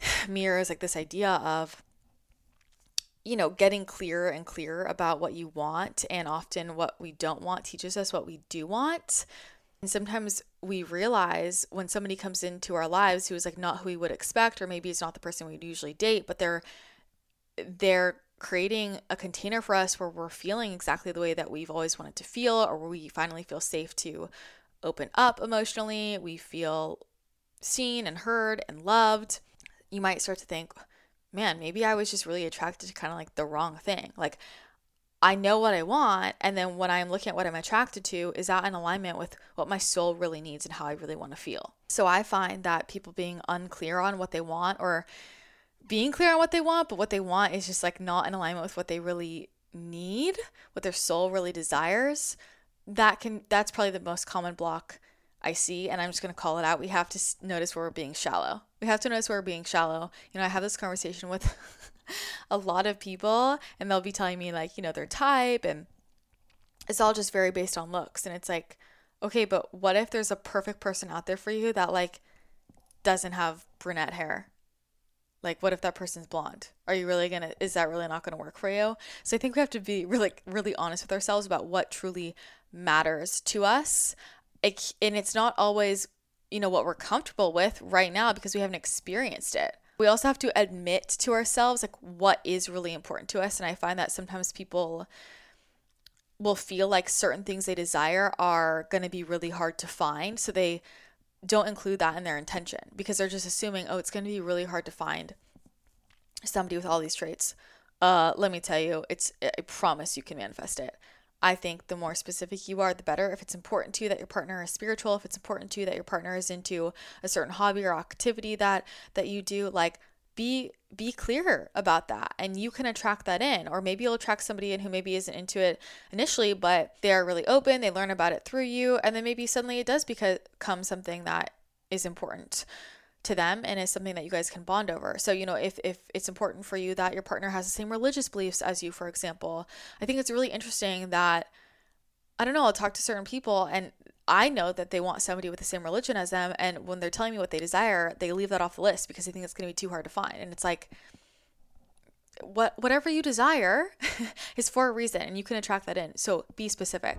[0.28, 1.82] mirrors like this idea of,
[3.24, 6.04] you know, getting clearer and clearer about what you want.
[6.10, 9.26] And often what we don't want teaches us what we do want.
[9.82, 13.86] And sometimes we realize when somebody comes into our lives who is like not who
[13.86, 16.62] we would expect, or maybe it's not the person we'd usually date, but they're
[17.56, 21.98] they're creating a container for us where we're feeling exactly the way that we've always
[21.98, 24.28] wanted to feel, or we finally feel safe to
[24.82, 26.18] open up emotionally.
[26.18, 26.98] We feel
[27.60, 29.40] seen and heard and loved.
[29.90, 30.72] You might start to think,
[31.32, 34.12] man, maybe I was just really attracted to kind of like the wrong thing.
[34.16, 34.38] Like
[35.22, 36.34] I know what I want.
[36.40, 39.36] And then when I'm looking at what I'm attracted to, is that in alignment with
[39.54, 41.74] what my soul really needs and how I really want to feel?
[41.88, 45.04] So I find that people being unclear on what they want or
[45.86, 48.34] being clear on what they want, but what they want is just like not in
[48.34, 50.38] alignment with what they really need,
[50.72, 52.36] what their soul really desires.
[52.86, 55.00] That can, that's probably the most common block
[55.42, 56.80] I see, and I'm just going to call it out.
[56.80, 58.62] We have to notice where we're being shallow.
[58.80, 60.10] We have to notice where we're being shallow.
[60.32, 61.56] You know, I have this conversation with
[62.50, 65.86] a lot of people, and they'll be telling me, like, you know, their type, and
[66.88, 68.26] it's all just very based on looks.
[68.26, 68.76] And it's like,
[69.22, 72.20] okay, but what if there's a perfect person out there for you that, like,
[73.02, 74.49] doesn't have brunette hair?
[75.42, 76.68] Like, what if that person's blonde?
[76.86, 78.96] Are you really gonna, is that really not gonna work for you?
[79.22, 82.34] So I think we have to be really, really honest with ourselves about what truly
[82.72, 84.14] matters to us
[84.62, 86.08] it, and it's not always
[86.50, 90.28] you know what we're comfortable with right now because we haven't experienced it we also
[90.28, 93.98] have to admit to ourselves like what is really important to us and i find
[93.98, 95.06] that sometimes people
[96.38, 100.38] will feel like certain things they desire are going to be really hard to find
[100.38, 100.82] so they
[101.44, 104.40] don't include that in their intention because they're just assuming oh it's going to be
[104.40, 105.34] really hard to find
[106.44, 107.54] somebody with all these traits
[108.02, 110.96] uh let me tell you it's i promise you can manifest it
[111.42, 113.30] I think the more specific you are, the better.
[113.30, 115.86] If it's important to you that your partner is spiritual, if it's important to you
[115.86, 119.98] that your partner is into a certain hobby or activity that that you do, like
[120.40, 124.42] be be clear about that and you can attract that in or maybe you'll attract
[124.42, 125.78] somebody in who maybe isn't into it
[126.12, 129.80] initially but they're really open they learn about it through you and then maybe suddenly
[129.80, 131.50] it does become something that
[131.90, 132.64] is important
[133.22, 135.16] to them and is something that you guys can bond over.
[135.18, 137.90] So, you know, if if it's important for you that your partner has the same
[137.90, 139.68] religious beliefs as you, for example,
[140.00, 141.48] I think it's really interesting that
[142.38, 143.92] I don't know, I'll talk to certain people and
[144.30, 147.10] I know that they want somebody with the same religion as them and when they're
[147.10, 149.52] telling me what they desire, they leave that off the list because they think it's
[149.52, 150.36] going to be too hard to find.
[150.38, 150.88] And it's like
[152.40, 153.90] what whatever you desire
[154.56, 156.16] is for a reason and you can attract that in.
[156.16, 157.18] So, be specific.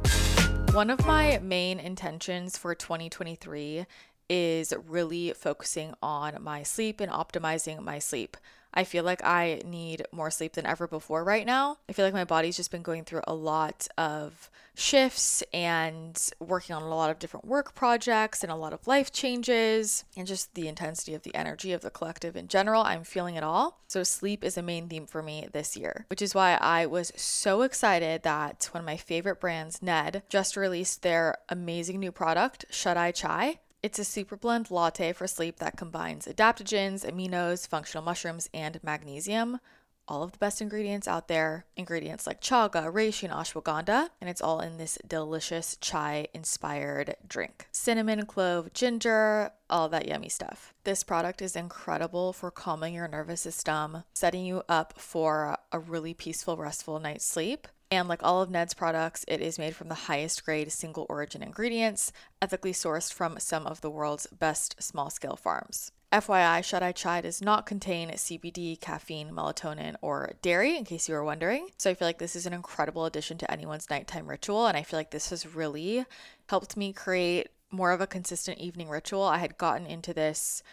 [0.71, 3.85] One of my main intentions for 2023
[4.29, 8.37] is really focusing on my sleep and optimizing my sleep.
[8.73, 11.77] I feel like I need more sleep than ever before right now.
[11.89, 16.73] I feel like my body's just been going through a lot of shifts and working
[16.75, 20.53] on a lot of different work projects and a lot of life changes and just
[20.55, 22.83] the intensity of the energy of the collective in general.
[22.83, 23.81] I'm feeling it all.
[23.87, 27.11] So, sleep is a main theme for me this year, which is why I was
[27.17, 32.65] so excited that one of my favorite brands, Ned, just released their amazing new product,
[32.69, 33.59] Shut Eye Chai.
[33.83, 39.59] It's a super blend latte for sleep that combines adaptogens, aminos, functional mushrooms, and magnesium.
[40.07, 41.65] All of the best ingredients out there.
[41.75, 44.09] Ingredients like chaga, reishi, and ashwagandha.
[44.19, 47.69] And it's all in this delicious chai inspired drink.
[47.71, 50.75] Cinnamon, clove, ginger, all that yummy stuff.
[50.83, 56.13] This product is incredible for calming your nervous system, setting you up for a really
[56.13, 57.67] peaceful, restful night's sleep.
[57.91, 61.43] And like all of Ned's products, it is made from the highest grade single origin
[61.43, 65.91] ingredients, ethically sourced from some of the world's best small scale farms.
[66.13, 71.15] FYI, Shut Eye Chai does not contain CBD, caffeine, melatonin, or dairy, in case you
[71.15, 71.67] were wondering.
[71.77, 74.67] So I feel like this is an incredible addition to anyone's nighttime ritual.
[74.67, 76.05] And I feel like this has really
[76.47, 79.23] helped me create more of a consistent evening ritual.
[79.23, 80.63] I had gotten into this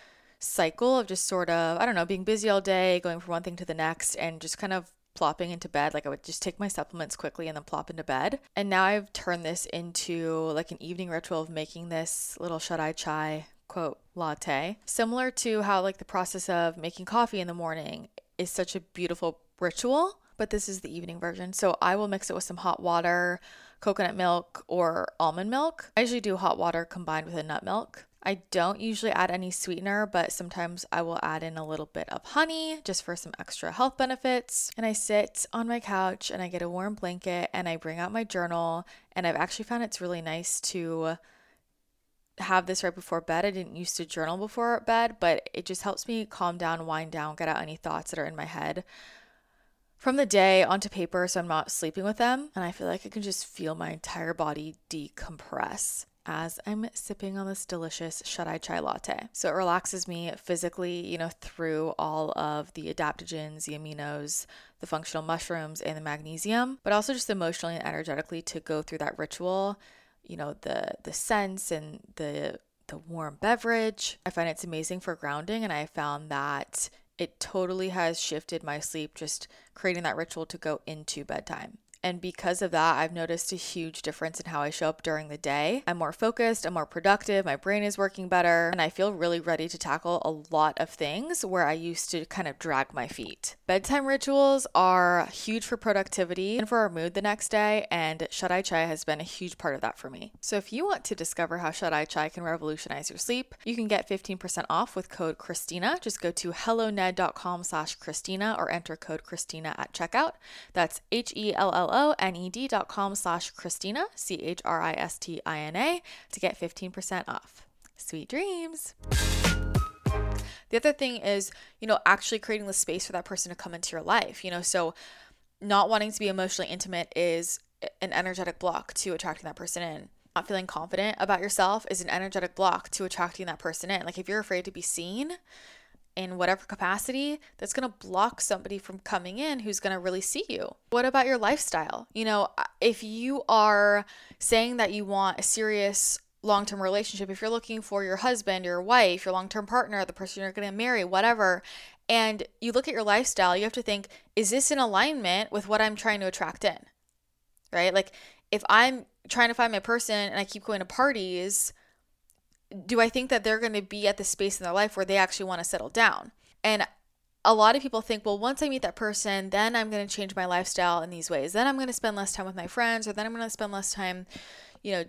[0.41, 3.43] cycle of just sort of, I don't know, being busy all day, going from one
[3.43, 5.95] thing to the next, and just kind of plopping into bed.
[5.95, 8.41] Like I would just take my supplements quickly and then plop into bed.
[8.55, 12.81] And now I've turned this into like an evening ritual of making this little shut
[12.81, 14.79] eye chai quote latte.
[14.87, 18.81] Similar to how like the process of making coffee in the morning is such a
[18.81, 21.53] beautiful ritual, but this is the evening version.
[21.53, 23.41] So I will mix it with some hot water,
[23.81, 25.93] coconut milk, or almond milk.
[25.97, 28.07] I usually do hot water combined with a nut milk.
[28.23, 32.09] I don't usually add any sweetener, but sometimes I will add in a little bit
[32.09, 34.71] of honey just for some extra health benefits.
[34.77, 37.99] And I sit on my couch and I get a warm blanket and I bring
[37.99, 38.87] out my journal.
[39.13, 41.17] And I've actually found it's really nice to
[42.39, 43.45] have this right before bed.
[43.45, 47.13] I didn't used to journal before bed, but it just helps me calm down, wind
[47.13, 48.85] down, get out any thoughts that are in my head
[49.99, 52.51] from the day onto paper so I'm not sleeping with them.
[52.55, 57.39] And I feel like I can just feel my entire body decompress as I'm sipping
[57.39, 59.29] on this delicious shut eye chai latte.
[59.33, 64.45] So it relaxes me physically, you know, through all of the adaptogens, the aminos,
[64.81, 68.99] the functional mushrooms, and the magnesium, but also just emotionally and energetically to go through
[68.99, 69.81] that ritual,
[70.23, 74.19] you know, the the scents and the the warm beverage.
[74.27, 78.79] I find it's amazing for grounding and I found that it totally has shifted my
[78.79, 81.79] sleep just creating that ritual to go into bedtime.
[82.03, 85.29] And because of that, I've noticed a huge difference in how I show up during
[85.29, 85.83] the day.
[85.87, 89.41] I'm more focused, I'm more productive, my brain is working better, and I feel really
[89.41, 93.09] ready to tackle a lot of things where I used to kind of drag my
[93.09, 93.57] feet.
[93.67, 98.53] Bedtime rituals are huge for productivity and for our mood the next day, and Shut
[98.53, 100.33] Eye Chai has been a huge part of that for me.
[100.41, 103.75] So if you want to discover how Shut Eye Chai can revolutionize your sleep, you
[103.75, 105.99] can get 15% off with code Christina.
[106.01, 110.33] Just go to helloned.com slash Christina or enter code Christina at checkout.
[110.73, 117.67] That's H-E-L-L L-O-N-E-D dot com slash Christina, C-H-R-I-S-T-I-N-A, to get 15% off.
[117.97, 118.95] Sweet dreams.
[120.71, 123.75] The other thing is, you know, actually creating the space for that person to come
[123.75, 124.95] into your life, you know, so
[125.61, 127.59] not wanting to be emotionally intimate is
[128.01, 130.09] an energetic block to attracting that person in.
[130.37, 134.05] Not feeling confident about yourself is an energetic block to attracting that person in.
[134.05, 135.33] Like if you're afraid to be seen,
[136.19, 140.21] in whatever capacity that's going to block somebody from coming in who's going to really
[140.21, 140.75] see you.
[140.91, 142.09] What about your lifestyle?
[142.13, 144.05] You know, uh, if you are
[144.41, 148.65] saying that you want a serious long term relationship, if you're looking for your husband,
[148.65, 151.63] your wife, your long term partner, the person you're going to marry, whatever,
[152.09, 155.69] and you look at your lifestyle, you have to think, is this in alignment with
[155.69, 156.79] what I'm trying to attract in?
[157.73, 157.95] Right?
[157.95, 158.11] Like,
[158.51, 161.73] if I'm trying to find my person and I keep going to parties,
[162.87, 165.07] do I think that they're going to be at the space in their life where
[165.07, 166.33] they actually want to settle down?
[166.63, 166.87] And
[167.45, 170.15] a lot of people think, well, once I meet that person, then I'm going to
[170.15, 171.53] change my lifestyle in these ways.
[171.53, 173.51] Then I'm going to spend less time with my friends, or then I'm going to
[173.51, 174.27] spend less time,
[174.83, 175.05] you know,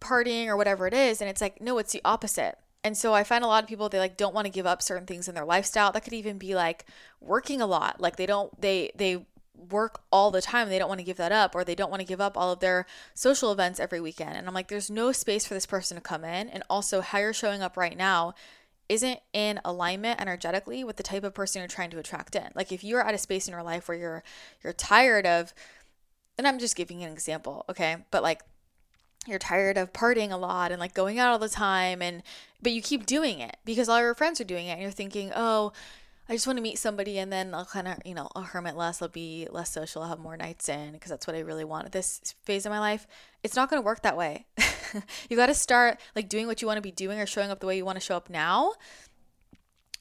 [0.00, 1.20] partying or whatever it is.
[1.20, 2.58] And it's like, no, it's the opposite.
[2.84, 4.82] And so I find a lot of people they like don't want to give up
[4.82, 5.90] certain things in their lifestyle.
[5.90, 6.84] That could even be like
[7.20, 7.98] working a lot.
[7.98, 9.24] Like they don't they they
[9.70, 10.68] work all the time.
[10.68, 12.52] They don't want to give that up, or they don't want to give up all
[12.52, 14.36] of their social events every weekend.
[14.36, 16.48] And I'm like, there's no space for this person to come in.
[16.48, 18.34] And also, how you're showing up right now
[18.88, 22.48] isn't in alignment energetically with the type of person you're trying to attract in.
[22.54, 24.22] Like if you're at a space in your life where you're
[24.62, 25.54] you're tired of
[26.36, 27.96] and I'm just giving an example, okay?
[28.10, 28.42] But like
[29.26, 32.22] you're tired of partying a lot and like going out all the time and
[32.62, 35.32] but you keep doing it because all your friends are doing it and you're thinking,
[35.34, 35.72] "Oh,
[36.28, 38.76] I just want to meet somebody and then I'll kind of, you know, I'll hermit
[38.76, 41.64] less, I'll be less social, I'll have more nights in because that's what I really
[41.64, 43.06] want at this phase of my life.
[43.42, 44.46] It's not going to work that way.
[45.28, 47.60] you got to start like doing what you want to be doing or showing up
[47.60, 48.72] the way you want to show up now.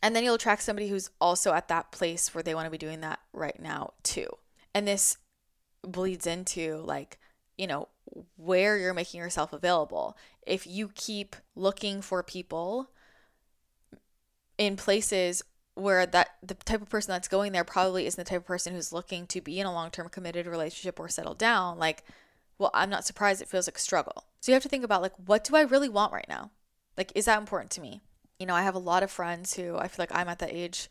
[0.01, 2.77] And then you'll attract somebody who's also at that place where they want to be
[2.77, 4.27] doing that right now too.
[4.73, 5.17] And this
[5.81, 7.19] bleeds into like,
[7.57, 7.89] you know,
[8.37, 10.17] where you're making yourself available.
[10.45, 12.89] If you keep looking for people
[14.57, 15.43] in places
[15.75, 18.73] where that the type of person that's going there probably isn't the type of person
[18.73, 22.03] who's looking to be in a long-term committed relationship or settle down like
[22.59, 24.25] well i'm not surprised it feels like a struggle.
[24.39, 26.51] So you have to think about like what do i really want right now?
[26.97, 28.01] Like is that important to me?
[28.39, 30.53] You know i have a lot of friends who i feel like i'm at that
[30.53, 30.89] age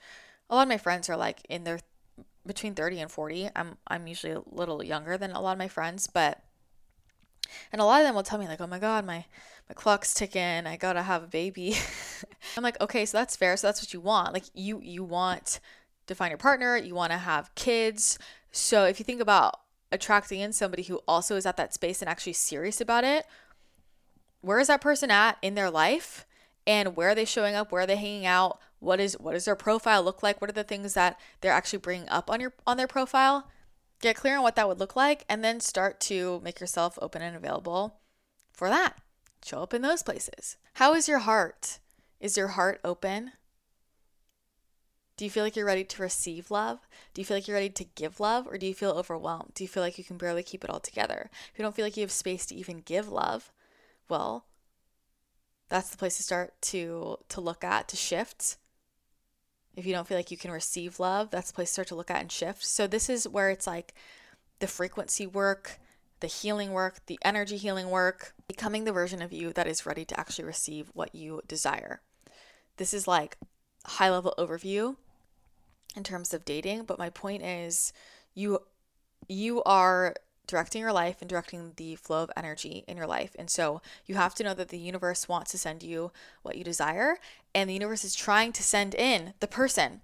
[0.49, 1.80] a lot of my friends are like in their
[2.47, 5.68] between 30 and 40 i'm i'm usually a little younger than a lot of my
[5.68, 6.43] friends but
[7.72, 9.26] and a lot of them will tell me like oh my god my
[9.68, 10.66] my clock's ticking.
[10.66, 11.76] I gotta have a baby
[12.57, 14.32] i'm like okay so that's fair so that's what you want.
[14.32, 15.61] Like you you want
[16.07, 18.18] to find your partner you want to have kids.
[18.51, 19.55] So if you think about
[19.90, 23.26] attracting in somebody who also is at that space and actually serious about it
[24.43, 26.26] where is that person at in their life?
[26.66, 27.72] And where are they showing up?
[27.72, 28.61] Where are they hanging out?
[28.78, 30.40] What is what does their profile look like?
[30.40, 33.49] What are the things that they're actually bringing up on your on their profile?
[34.01, 37.22] Get clear on what that would look like and then start to make yourself open
[37.22, 38.01] and available
[38.53, 38.97] for that.
[39.45, 40.57] Show up in those places.
[40.74, 41.78] How is your heart?
[42.23, 43.33] Is your heart open?
[45.16, 46.79] Do you feel like you're ready to receive love?
[47.12, 48.47] Do you feel like you're ready to give love?
[48.47, 49.55] Or do you feel overwhelmed?
[49.55, 51.31] Do you feel like you can barely keep it all together?
[51.53, 53.51] If you don't feel like you have space to even give love,
[54.09, 54.47] well,
[55.68, 58.57] that's the place to start to to look at to shift.
[59.75, 61.97] If you don't feel like you can receive love, that's the place to start to
[61.97, 62.64] look at and shift.
[62.64, 63.95] So this is where it's like
[64.61, 65.81] the frequency work,
[66.20, 70.05] the healing work, the energy healing work, becoming the version of you that is ready
[70.05, 72.01] to actually receive what you desire.
[72.77, 73.37] This is like
[73.85, 74.97] high level overview
[75.97, 77.93] in terms of dating, but my point is
[78.35, 78.61] you
[79.29, 80.14] you are
[80.47, 83.35] directing your life and directing the flow of energy in your life.
[83.39, 86.11] And so you have to know that the universe wants to send you
[86.43, 87.18] what you desire
[87.55, 90.01] and the universe is trying to send in the person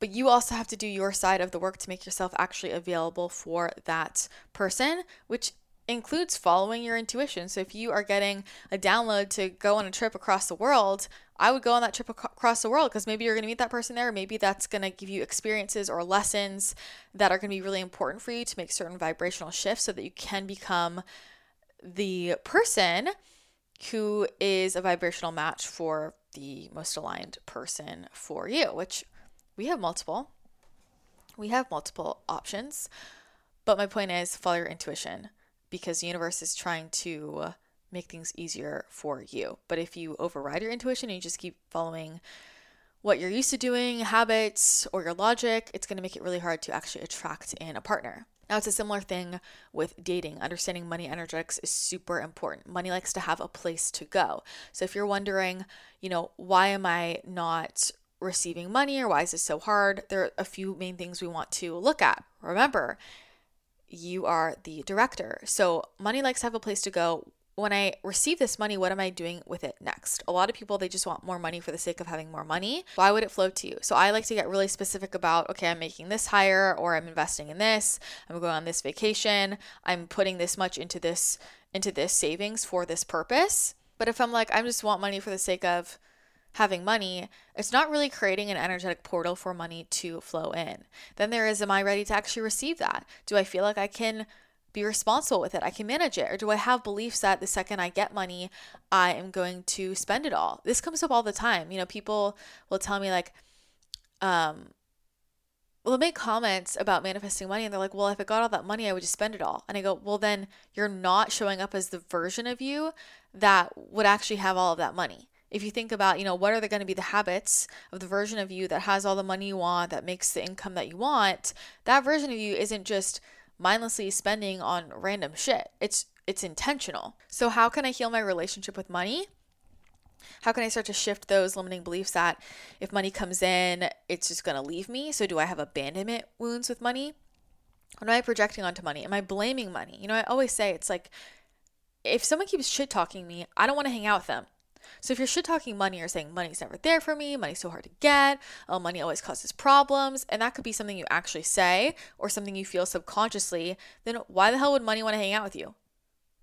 [0.00, 2.72] but you also have to do your side of the work to make yourself actually
[2.72, 5.52] available for that person, which
[5.88, 7.48] includes following your intuition.
[7.48, 11.08] So if you are getting a download to go on a trip across the world,
[11.38, 13.48] I would go on that trip ac- across the world because maybe you're going to
[13.48, 14.12] meet that person there.
[14.12, 16.74] Maybe that's going to give you experiences or lessons
[17.14, 19.92] that are going to be really important for you to make certain vibrational shifts so
[19.92, 21.02] that you can become
[21.82, 23.08] the person
[23.90, 29.04] who is a vibrational match for the most aligned person for you, which
[29.56, 30.30] we have multiple.
[31.36, 32.90] We have multiple options.
[33.64, 35.30] But my point is follow your intuition
[35.70, 37.54] because the universe is trying to
[37.90, 39.58] make things easier for you.
[39.68, 42.20] But if you override your intuition and you just keep following
[43.00, 46.40] what you're used to doing, habits, or your logic, it's going to make it really
[46.40, 48.26] hard to actually attract in a partner.
[48.50, 49.40] Now, it's a similar thing
[49.72, 50.40] with dating.
[50.40, 52.66] Understanding money energetics is super important.
[52.66, 54.42] Money likes to have a place to go.
[54.72, 55.66] So, if you're wondering,
[56.00, 57.90] you know, why am I not
[58.20, 60.04] receiving money or why is this so hard?
[60.08, 62.24] There are a few main things we want to look at.
[62.40, 62.96] Remember,
[63.88, 65.40] you are the director.
[65.44, 68.92] So, money likes to have a place to go when I receive this money, what
[68.92, 70.22] am I doing with it next?
[70.28, 72.44] A lot of people, they just want more money for the sake of having more
[72.44, 72.84] money.
[72.94, 73.78] Why would it flow to you?
[73.82, 77.08] So I like to get really specific about, okay, I'm making this hire or I'm
[77.08, 77.98] investing in this.
[78.30, 79.58] I'm going on this vacation.
[79.84, 81.36] I'm putting this much into this,
[81.74, 83.74] into this savings for this purpose.
[83.98, 85.98] But if I'm like, I just want money for the sake of
[86.54, 90.84] having money, it's not really creating an energetic portal for money to flow in.
[91.16, 93.04] Then there is, am I ready to actually receive that?
[93.26, 94.26] Do I feel like I can
[94.72, 95.62] be responsible with it.
[95.62, 96.30] I can manage it.
[96.30, 98.50] Or do I have beliefs that the second I get money,
[98.92, 100.60] I am going to spend it all?
[100.64, 101.72] This comes up all the time.
[101.72, 102.36] You know, people
[102.68, 103.32] will tell me, like,
[104.20, 104.68] um,
[105.84, 108.66] will make comments about manifesting money and they're like, well, if I got all that
[108.66, 109.64] money, I would just spend it all.
[109.68, 112.92] And I go, well, then you're not showing up as the version of you
[113.32, 115.28] that would actually have all of that money.
[115.50, 118.00] If you think about, you know, what are they going to be the habits of
[118.00, 120.74] the version of you that has all the money you want, that makes the income
[120.74, 123.20] that you want, that version of you isn't just
[123.58, 125.70] mindlessly spending on random shit.
[125.80, 127.16] It's it's intentional.
[127.28, 129.26] So how can I heal my relationship with money?
[130.42, 132.40] How can I start to shift those limiting beliefs that
[132.80, 135.10] if money comes in, it's just going to leave me?
[135.10, 137.14] So do I have abandonment wounds with money?
[137.98, 139.04] What am I projecting onto money?
[139.04, 139.98] Am I blaming money?
[139.98, 141.10] You know, I always say it's like
[142.04, 144.46] if someone keeps shit talking me, I don't want to hang out with them.
[145.00, 147.70] So if you're shit talking money or saying money's never there for me, money's so
[147.70, 151.42] hard to get, oh, money always causes problems, and that could be something you actually
[151.42, 155.32] say or something you feel subconsciously, then why the hell would money want to hang
[155.32, 155.74] out with you?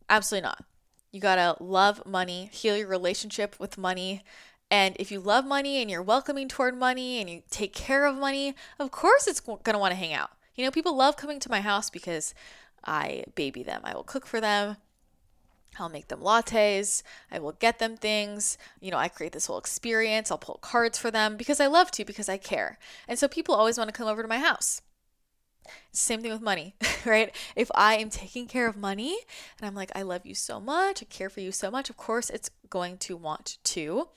[0.09, 0.63] Absolutely not.
[1.11, 4.23] You gotta love money, heal your relationship with money.
[4.69, 8.17] And if you love money and you're welcoming toward money and you take care of
[8.17, 10.31] money, of course it's gonna wanna hang out.
[10.55, 12.33] You know, people love coming to my house because
[12.83, 13.81] I baby them.
[13.83, 14.77] I will cook for them.
[15.79, 17.03] I'll make them lattes.
[17.31, 18.57] I will get them things.
[18.79, 20.31] You know, I create this whole experience.
[20.31, 22.77] I'll pull cards for them because I love to, because I care.
[23.07, 24.81] And so people always want to come over to my house.
[25.91, 27.35] Same thing with money, right?
[27.55, 29.17] If I am taking care of money
[29.57, 31.97] and I'm like, I love you so much, I care for you so much, of
[31.97, 34.09] course it's going to want to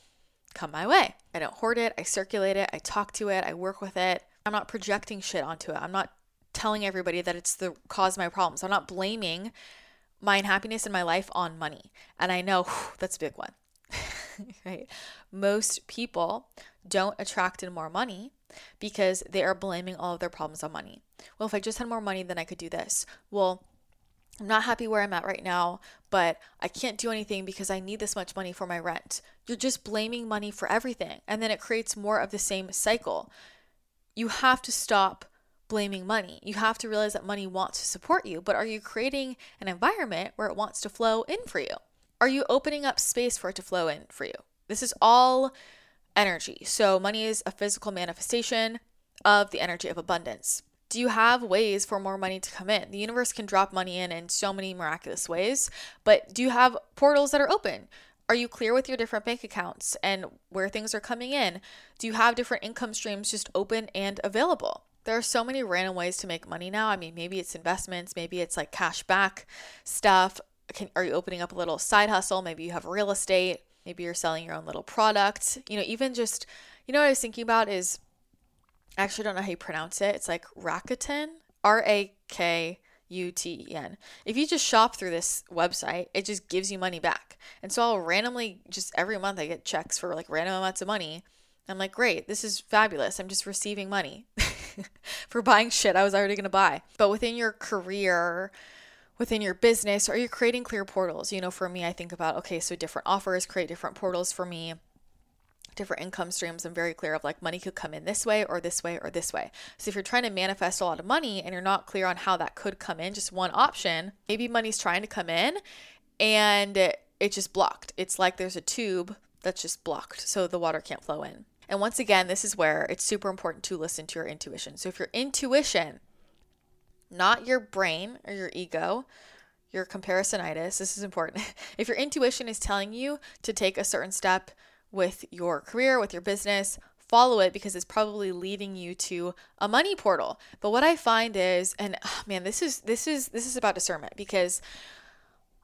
[0.54, 1.14] come my way.
[1.34, 4.22] I don't hoard it, I circulate it, I talk to it, I work with it.
[4.44, 5.78] I'm not projecting shit onto it.
[5.80, 6.12] I'm not
[6.52, 8.62] telling everybody that it's the cause of my problems.
[8.62, 9.52] I'm not blaming
[10.20, 11.92] my unhappiness in my life on money.
[12.18, 13.52] And I know whew, that's a big one.
[14.66, 14.86] right?
[15.32, 16.48] Most people
[16.86, 18.32] don't attract in more money
[18.80, 21.02] because they are blaming all of their problems on money.
[21.38, 23.06] Well, if I just had more money, then I could do this.
[23.30, 23.64] Well,
[24.40, 27.80] I'm not happy where I'm at right now, but I can't do anything because I
[27.80, 29.20] need this much money for my rent.
[29.46, 31.20] You're just blaming money for everything.
[31.26, 33.30] And then it creates more of the same cycle.
[34.14, 35.24] You have to stop
[35.68, 36.40] blaming money.
[36.42, 39.68] You have to realize that money wants to support you, but are you creating an
[39.68, 41.76] environment where it wants to flow in for you?
[42.20, 44.32] Are you opening up space for it to flow in for you?
[44.66, 45.52] This is all
[46.16, 46.62] energy.
[46.64, 48.80] So, money is a physical manifestation
[49.24, 50.62] of the energy of abundance.
[50.88, 52.90] Do you have ways for more money to come in?
[52.90, 55.70] The universe can drop money in in so many miraculous ways,
[56.02, 57.88] but do you have portals that are open?
[58.28, 61.60] Are you clear with your different bank accounts and where things are coming in?
[61.98, 64.84] Do you have different income streams just open and available?
[65.08, 66.88] There are so many random ways to make money now.
[66.88, 69.46] I mean, maybe it's investments, maybe it's like cash back
[69.82, 70.38] stuff.
[70.74, 72.42] Can, are you opening up a little side hustle?
[72.42, 73.60] Maybe you have real estate.
[73.86, 75.60] Maybe you're selling your own little product.
[75.66, 76.44] You know, even just,
[76.86, 78.00] you know what I was thinking about is,
[78.98, 80.14] I actually don't know how you pronounce it.
[80.14, 81.28] It's like Rakuten,
[81.64, 82.78] R A K
[83.08, 83.96] U T E N.
[84.26, 87.38] If you just shop through this website, it just gives you money back.
[87.62, 90.86] And so I'll randomly, just every month, I get checks for like random amounts of
[90.86, 91.24] money.
[91.66, 93.18] I'm like, great, this is fabulous.
[93.18, 94.26] I'm just receiving money.
[95.28, 96.82] for buying shit I was already going to buy.
[96.96, 98.50] But within your career,
[99.18, 101.32] within your business, are you creating clear portals?
[101.32, 104.46] You know, for me, I think about, okay, so different offers create different portals for
[104.46, 104.74] me
[105.78, 108.60] different income streams i'm very clear of like money could come in this way or
[108.60, 111.40] this way or this way so if you're trying to manifest a lot of money
[111.40, 114.76] and you're not clear on how that could come in just one option maybe money's
[114.76, 115.56] trying to come in
[116.18, 120.58] and it, it's just blocked it's like there's a tube that's just blocked so the
[120.58, 124.06] water can't flow in and once again, this is where it's super important to listen
[124.06, 124.76] to your intuition.
[124.76, 126.00] So if your intuition,
[127.10, 129.04] not your brain or your ego,
[129.70, 131.54] your comparisonitis, this is important.
[131.78, 134.50] if your intuition is telling you to take a certain step
[134.90, 139.68] with your career, with your business, follow it because it's probably leading you to a
[139.68, 140.40] money portal.
[140.60, 143.74] But what I find is and oh man, this is this is this is about
[143.74, 144.62] discernment because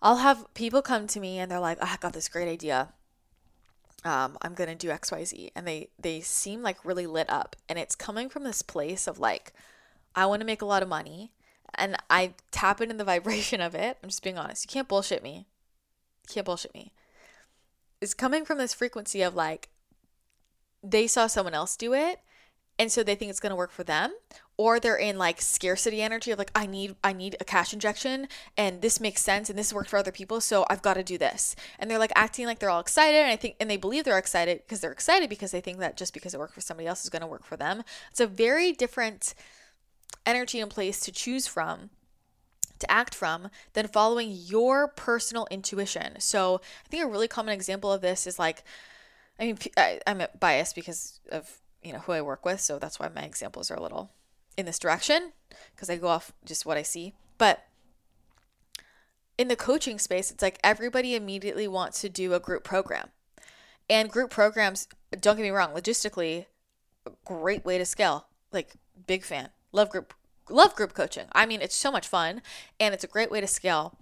[0.03, 2.93] I'll have people come to me and they're like, oh, "I got this great idea.
[4.05, 7.57] Um, I'm gonna do X Y Z, and they they seem like really lit up,
[7.69, 9.53] and it's coming from this place of like,
[10.15, 11.33] I want to make a lot of money,
[11.75, 13.99] and I tap into the vibration of it.
[14.03, 14.65] I'm just being honest.
[14.65, 15.47] You can't bullshit me.
[16.29, 16.93] You can't bullshit me.
[18.01, 19.71] It's coming from this frequency of like,
[20.83, 22.21] they saw someone else do it
[22.79, 24.13] and so they think it's going to work for them
[24.57, 28.29] or they're in like scarcity energy of like i need i need a cash injection
[28.57, 31.19] and this makes sense and this worked for other people so i've got to do
[31.19, 31.57] this.
[31.79, 34.19] And they're like acting like they're all excited and i think and they believe they're
[34.19, 37.05] excited because they're excited because they think that just because it worked for somebody else
[37.05, 37.83] is going to work for them.
[38.11, 39.35] It's a very different
[40.27, 41.91] energy and place to choose from
[42.79, 46.21] to act from than following your personal intuition.
[46.21, 48.65] So i think a really common example of this is like
[49.39, 52.99] i mean I, i'm biased because of you know who I work with, so that's
[52.99, 54.11] why my examples are a little
[54.57, 55.33] in this direction
[55.75, 57.13] because I go off just what I see.
[57.39, 57.65] But
[59.37, 63.09] in the coaching space, it's like everybody immediately wants to do a group program.
[63.91, 64.89] And group programs,
[65.21, 66.47] don't get me wrong, logistically,
[67.25, 68.27] great way to scale.
[68.53, 68.75] Like
[69.07, 69.51] big fan.
[69.73, 70.15] Love group
[70.49, 71.27] love group coaching.
[71.33, 72.43] I mean, it's so much fun
[72.79, 73.99] and it's a great way to scale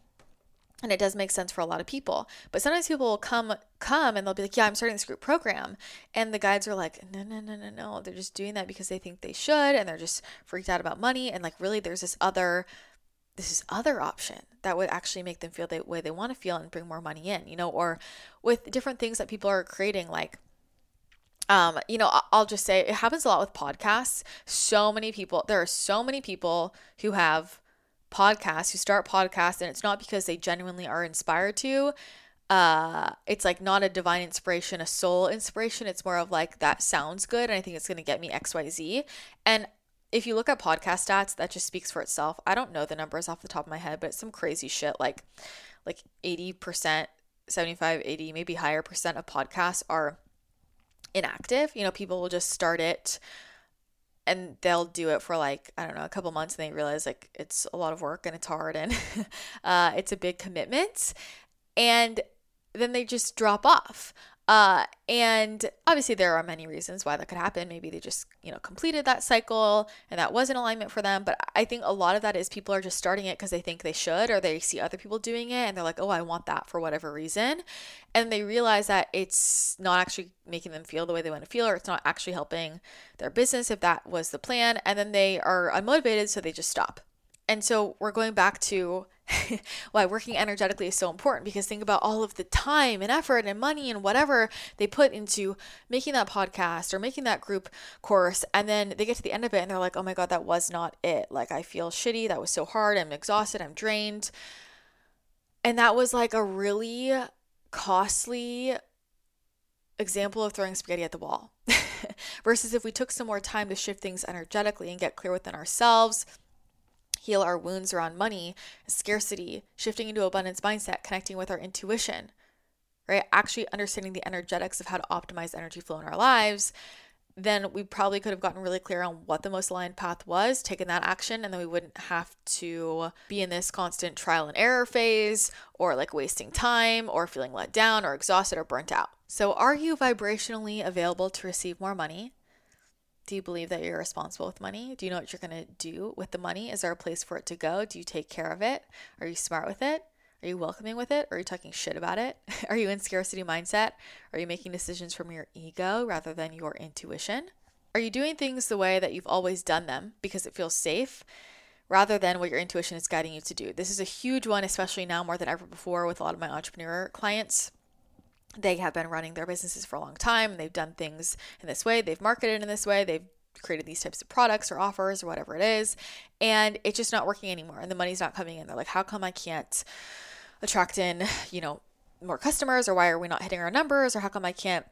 [0.83, 2.29] and it does make sense for a lot of people.
[2.51, 5.21] But sometimes people will come come and they'll be like yeah i'm starting this group
[5.21, 5.77] program.
[6.15, 8.01] And the guides are like no no no no no.
[8.01, 11.01] They're just doing that because they think they should and they're just freaked out about
[11.01, 11.31] money.
[11.31, 12.67] And like really there's this other
[13.37, 16.39] this is other option that would actually make them feel the way they want to
[16.39, 17.71] feel and bring more money in you know?
[17.71, 17.99] Or
[18.43, 20.39] with different things that people are creating like
[21.49, 24.23] um, you know, I'll just say it happens a lot with podcasts.
[24.47, 27.59] So many people, there are so many people who have
[28.13, 31.93] podcasts who start podcasts and it's not because they genuinely are inspired to
[32.51, 35.87] uh it's like not a divine inspiration a soul inspiration.
[35.87, 38.29] It's more of like that sounds good and i think it's going to get me
[38.29, 39.05] xyz
[39.47, 39.67] and
[40.13, 42.39] if you look at podcast stats that just speaks for itself.
[42.47, 44.69] I don't know the numbers off the top of my head but it's some crazy
[44.69, 45.25] shit like
[45.87, 47.07] like 80%
[47.49, 50.19] 75 80 maybe higher percent of podcasts are
[51.15, 51.73] inactive.
[51.75, 53.19] You know people will just start it
[54.27, 57.07] and they'll do it for like i don't know a couple months and they realize
[57.07, 58.97] like it's a lot of work and it's hard and
[59.65, 61.15] uh, it's a big commitment
[61.77, 62.21] and
[62.73, 64.15] then they just drop off
[64.49, 67.69] uh, and obviously, there are many reasons why that could happen.
[67.69, 71.23] Maybe they just, you know, completed that cycle and that was an alignment for them.
[71.23, 73.61] But I think a lot of that is people are just starting it because they
[73.61, 76.23] think they should, or they see other people doing it and they're like, oh, I
[76.23, 77.63] want that for whatever reason.
[78.15, 81.51] And they realize that it's not actually making them feel the way they want to
[81.51, 82.81] feel, or it's not actually helping
[83.19, 84.81] their business if that was the plan.
[84.85, 87.01] And then they are unmotivated, so they just stop.
[87.49, 89.07] And so we're going back to
[89.93, 93.45] why working energetically is so important because think about all of the time and effort
[93.47, 95.57] and money and whatever they put into
[95.89, 97.69] making that podcast or making that group
[98.03, 100.15] course and then they get to the end of it and they're like oh my
[100.15, 101.27] god that was not it.
[101.31, 102.29] Like i feel shitty.
[102.29, 102.99] That was so hard.
[102.99, 103.61] I'm exhausted.
[103.63, 104.31] I'm drained.
[105.65, 107.13] And that was like a really
[107.71, 108.77] costly
[109.99, 111.53] example of throwing spaghetti at the wall.
[112.45, 115.55] Versus if we took some more time to shift things energetically and get clear within
[115.55, 116.27] ourselves
[117.23, 118.57] heal our wounds around money,
[118.89, 122.33] scarcity, shifting into abundance mindset, connecting with our intuition,
[123.09, 123.23] right?
[123.33, 126.73] Actually understanding the energetics of how to optimize energy flow in our lives,
[127.37, 130.65] then we probably could have gotten really clear on what the most aligned path was,
[130.65, 134.59] taken that action, and then we wouldn't have to be in this constant trial and
[134.59, 139.11] error phase or like wasting time or feeling let down or exhausted or burnt out.
[139.29, 142.33] So, are you vibrationally available to receive more money?
[143.33, 144.95] Do you believe that you're responsible with money?
[144.95, 146.71] Do you know what you're going to do with the money?
[146.71, 147.87] Is there a place for it to go?
[147.87, 148.85] Do you take care of it?
[149.23, 150.05] Are you smart with it?
[150.43, 151.29] Are you welcoming with it?
[151.31, 152.37] Are you talking shit about it?
[152.69, 153.93] Are you in scarcity mindset?
[154.35, 157.47] Are you making decisions from your ego rather than your intuition?
[157.95, 161.25] Are you doing things the way that you've always done them because it feels safe
[161.89, 163.73] rather than what your intuition is guiding you to do?
[163.73, 166.41] This is a huge one, especially now more than ever before with a lot of
[166.41, 167.73] my entrepreneur clients
[168.57, 170.57] they have been running their businesses for a long time.
[170.57, 173.25] They've done things in this way, they've marketed in this way, they've
[173.63, 175.97] created these types of products or offers or whatever it is,
[176.41, 178.67] and it's just not working anymore and the money's not coming in.
[178.67, 179.85] They're like, how come I can't
[180.63, 181.81] attract in, you know,
[182.25, 184.87] more customers or why are we not hitting our numbers or how come I can't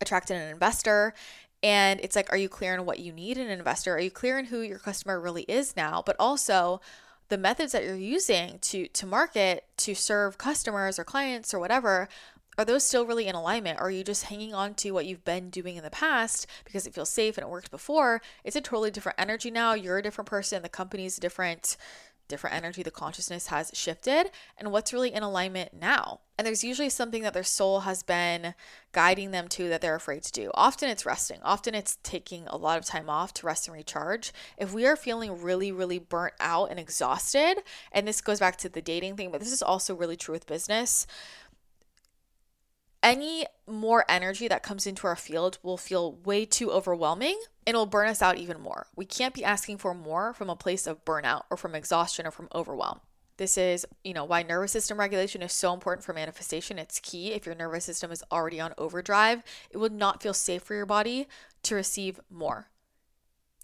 [0.00, 1.14] attract in an investor?
[1.62, 3.94] And it's like, are you clear on what you need in an investor?
[3.94, 6.02] Are you clear on who your customer really is now?
[6.04, 6.80] But also,
[7.28, 12.08] the methods that you're using to to market to serve customers or clients or whatever
[12.58, 13.80] are those still really in alignment?
[13.80, 16.94] Are you just hanging on to what you've been doing in the past because it
[16.94, 18.20] feels safe and it worked before?
[18.44, 19.74] It's a totally different energy now.
[19.74, 20.62] You're a different person.
[20.62, 21.76] The company's different.
[22.28, 26.20] different energy the consciousness has shifted and what's really in alignment now.
[26.36, 28.54] And there's usually something that their soul has been
[28.92, 30.50] guiding them to that they're afraid to do.
[30.52, 34.34] Often it's resting, often it's taking a lot of time off to rest and recharge.
[34.58, 38.68] If we are feeling really, really burnt out and exhausted, and this goes back to
[38.68, 41.06] the dating thing, but this is also really true with business
[43.02, 47.86] any more energy that comes into our field will feel way too overwhelming and it'll
[47.86, 48.86] burn us out even more.
[48.96, 52.30] We can't be asking for more from a place of burnout or from exhaustion or
[52.30, 53.00] from overwhelm.
[53.36, 56.78] This is, you know, why nervous system regulation is so important for manifestation.
[56.78, 57.32] It's key.
[57.32, 60.86] If your nervous system is already on overdrive, it would not feel safe for your
[60.86, 61.28] body
[61.62, 62.68] to receive more.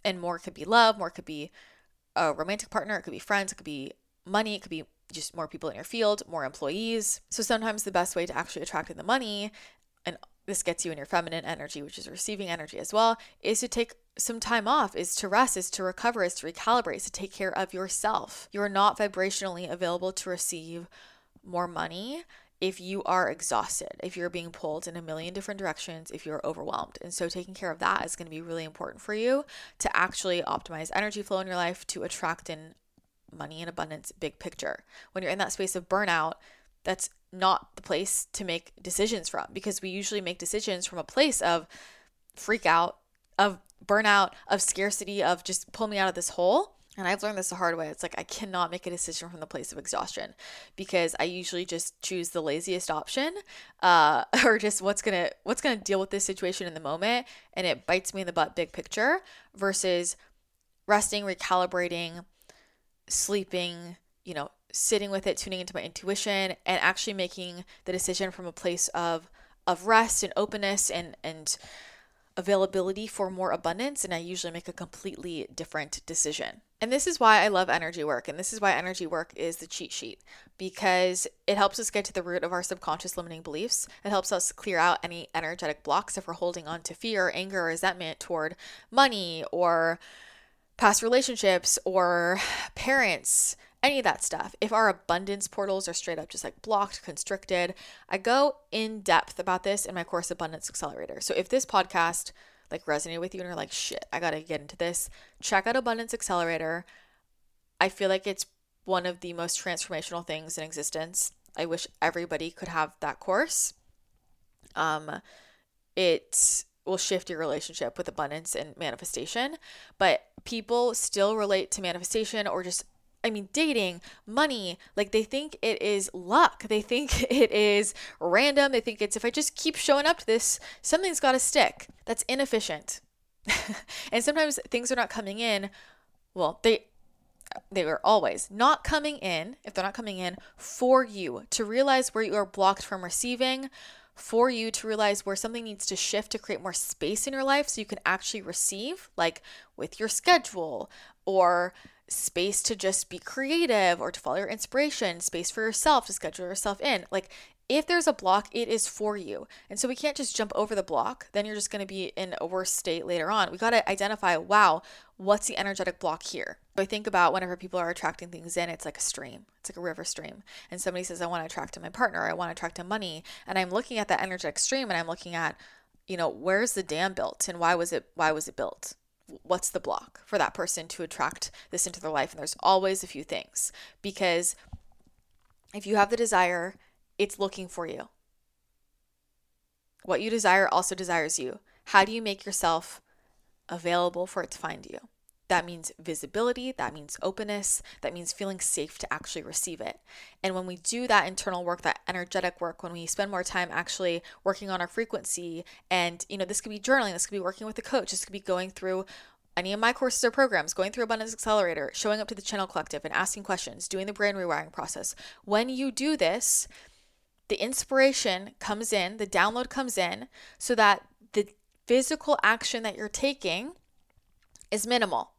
[0.05, 1.51] And more could be love, more could be
[2.14, 3.93] a romantic partner, it could be friends, it could be
[4.24, 7.21] money, it could be just more people in your field, more employees.
[7.31, 9.53] So sometimes the best way to actually attract in the money,
[10.05, 13.61] and this gets you in your feminine energy, which is receiving energy as well, is
[13.61, 17.05] to take some time off, is to rest, is to recover, is to recalibrate, is
[17.05, 18.49] to take care of yourself.
[18.53, 20.87] You are not vibrationally available to receive
[21.43, 22.25] more money
[22.61, 26.41] if you are exhausted, if you're being pulled in a million different directions, if you're
[26.45, 26.97] overwhelmed.
[27.03, 29.45] And so taking care of that is going to be really important for you
[29.81, 32.75] to actually optimize energy flow in your life to attract in
[33.37, 34.85] money and abundance big picture.
[35.12, 36.35] When you're in that space of burnout,
[36.85, 41.05] that's not the place to make decisions from because we usually make decisions from a
[41.05, 41.66] place of
[42.37, 42.99] freak out,
[43.39, 46.70] of burnout, of scarcity, of just pull me out of this hole.
[46.97, 47.89] And I've learned this the hard way.
[47.89, 50.35] It's like I cannot make a decision from the place of exhaustion
[50.76, 53.35] because I usually just choose the laziest option,
[53.82, 57.66] uh, or just what's gonna what's gonna deal with this situation in the moment, and
[57.66, 59.22] it bites me in the butt, big picture,
[59.57, 60.16] versus
[60.87, 62.24] resting, recalibrating,
[63.09, 68.31] sleeping, you know, sitting with it, tuning into my intuition, and actually making the decision
[68.31, 69.31] from a place of
[69.67, 71.57] of rest and openness and and
[72.37, 76.63] availability for more abundance and I usually make a completely different decision.
[76.81, 79.59] And this is why I love energy work and this is why energy work is
[79.59, 80.21] the cheat sheet
[80.59, 83.87] because it helps us get to the root of our subconscious limiting beliefs.
[84.05, 87.65] It helps us clear out any energetic blocks if we're holding on to fear, anger,
[87.65, 88.57] resentment toward
[88.91, 90.01] money or
[90.77, 92.41] past relationships or
[92.75, 94.55] parents, any of that stuff.
[94.61, 97.75] If our abundance portals are straight up just like blocked, constricted,
[98.09, 101.20] I go in depth about this in my course Abundance Accelerator.
[101.20, 102.33] So if this podcast
[102.70, 105.11] like resonated with you and you're like, shit, I gotta get into this,
[105.41, 106.85] check out Abundance Accelerator.
[107.81, 108.47] I feel like it's
[108.85, 111.33] one of the most transformational things in existence.
[111.57, 113.75] I wish everybody could have that course.
[114.75, 115.20] Um,
[115.95, 119.57] it's will shift your relationship with abundance and manifestation.
[119.99, 122.85] But people still relate to manifestation or just
[123.24, 126.64] I mean, dating, money, like they think it is luck.
[126.64, 128.70] They think it is random.
[128.72, 131.89] They think it's if I just keep showing up to this, something's got to stick.
[132.05, 133.01] That's inefficient.
[134.12, 135.70] and sometimes things are not coming in.
[136.35, 136.85] Well, they
[137.70, 142.14] they are always not coming in, if they're not coming in for you to realize
[142.14, 143.70] where you are blocked from receiving,
[144.15, 147.45] for you to realize where something needs to shift to create more space in your
[147.45, 149.43] life so you can actually receive, like
[149.77, 150.91] with your schedule
[151.25, 151.73] or
[152.07, 156.47] space to just be creative or to follow your inspiration, space for yourself to schedule
[156.47, 157.07] yourself in.
[157.11, 157.31] Like
[157.69, 159.49] if there's a block, it is for you.
[159.71, 161.29] And so we can't just jump over the block.
[161.33, 163.51] Then you're just going to be in a worse state later on.
[163.51, 164.83] We got to identify, wow,
[165.17, 166.59] what's the energetic block here?
[166.77, 169.47] I think about whenever people are attracting things in, it's like a stream.
[169.61, 170.43] It's like a river stream.
[170.71, 172.85] And somebody says, I want to attract to my partner, I want to attract to
[172.85, 173.23] money.
[173.47, 175.57] And I'm looking at that energetic stream and I'm looking at,
[176.07, 178.95] you know, where's the dam built and why was it why was it built?
[179.43, 182.33] What's the block for that person to attract this into their life?
[182.33, 184.55] And there's always a few things because
[185.73, 186.77] if you have the desire
[187.19, 188.09] it's looking for you.
[190.05, 191.61] What you desire also desires you.
[191.87, 193.01] How do you make yourself
[193.69, 194.99] available for it to find you?
[195.49, 200.01] That means visibility, that means openness, that means feeling safe to actually receive it.
[200.43, 203.69] And when we do that internal work, that energetic work, when we spend more time
[203.71, 207.41] actually working on our frequency, and you know, this could be journaling, this could be
[207.41, 209.05] working with a coach, this could be going through
[209.57, 212.67] any of my courses or programs, going through Abundance Accelerator, showing up to the channel
[212.67, 215.15] collective and asking questions, doing the brain rewiring process.
[215.45, 216.67] When you do this,
[217.49, 221.49] the inspiration comes in, the download comes in, so that the
[221.87, 223.72] physical action that you're taking
[224.70, 225.30] is minimal.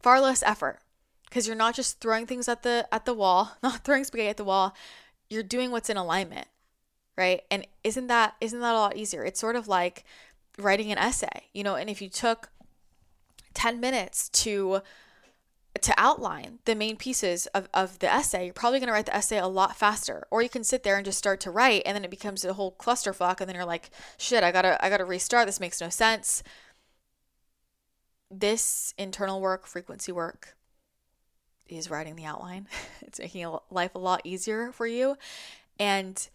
[0.00, 0.78] Far less effort
[1.28, 4.36] because you're not just throwing things at the at the wall, not throwing spaghetti at
[4.36, 4.74] the wall.
[5.28, 6.48] You're doing what's in alignment,
[7.16, 7.42] right?
[7.50, 9.24] And isn't that isn't that a lot easier?
[9.24, 10.04] It's sort of like
[10.58, 12.50] writing an essay, you know, and if you took
[13.54, 14.80] 10 minutes to
[15.82, 19.16] to outline the main pieces of, of the essay, you're probably going to write the
[19.16, 20.26] essay a lot faster.
[20.30, 22.54] Or you can sit there and just start to write and then it becomes a
[22.54, 25.46] whole clusterfuck and then you're like, shit, I gotta I gotta restart.
[25.46, 26.42] This makes no sense.
[28.30, 30.56] This internal work, frequency work,
[31.68, 32.66] is writing the outline.
[33.00, 35.16] it's making life a lot easier for you.
[35.78, 36.28] And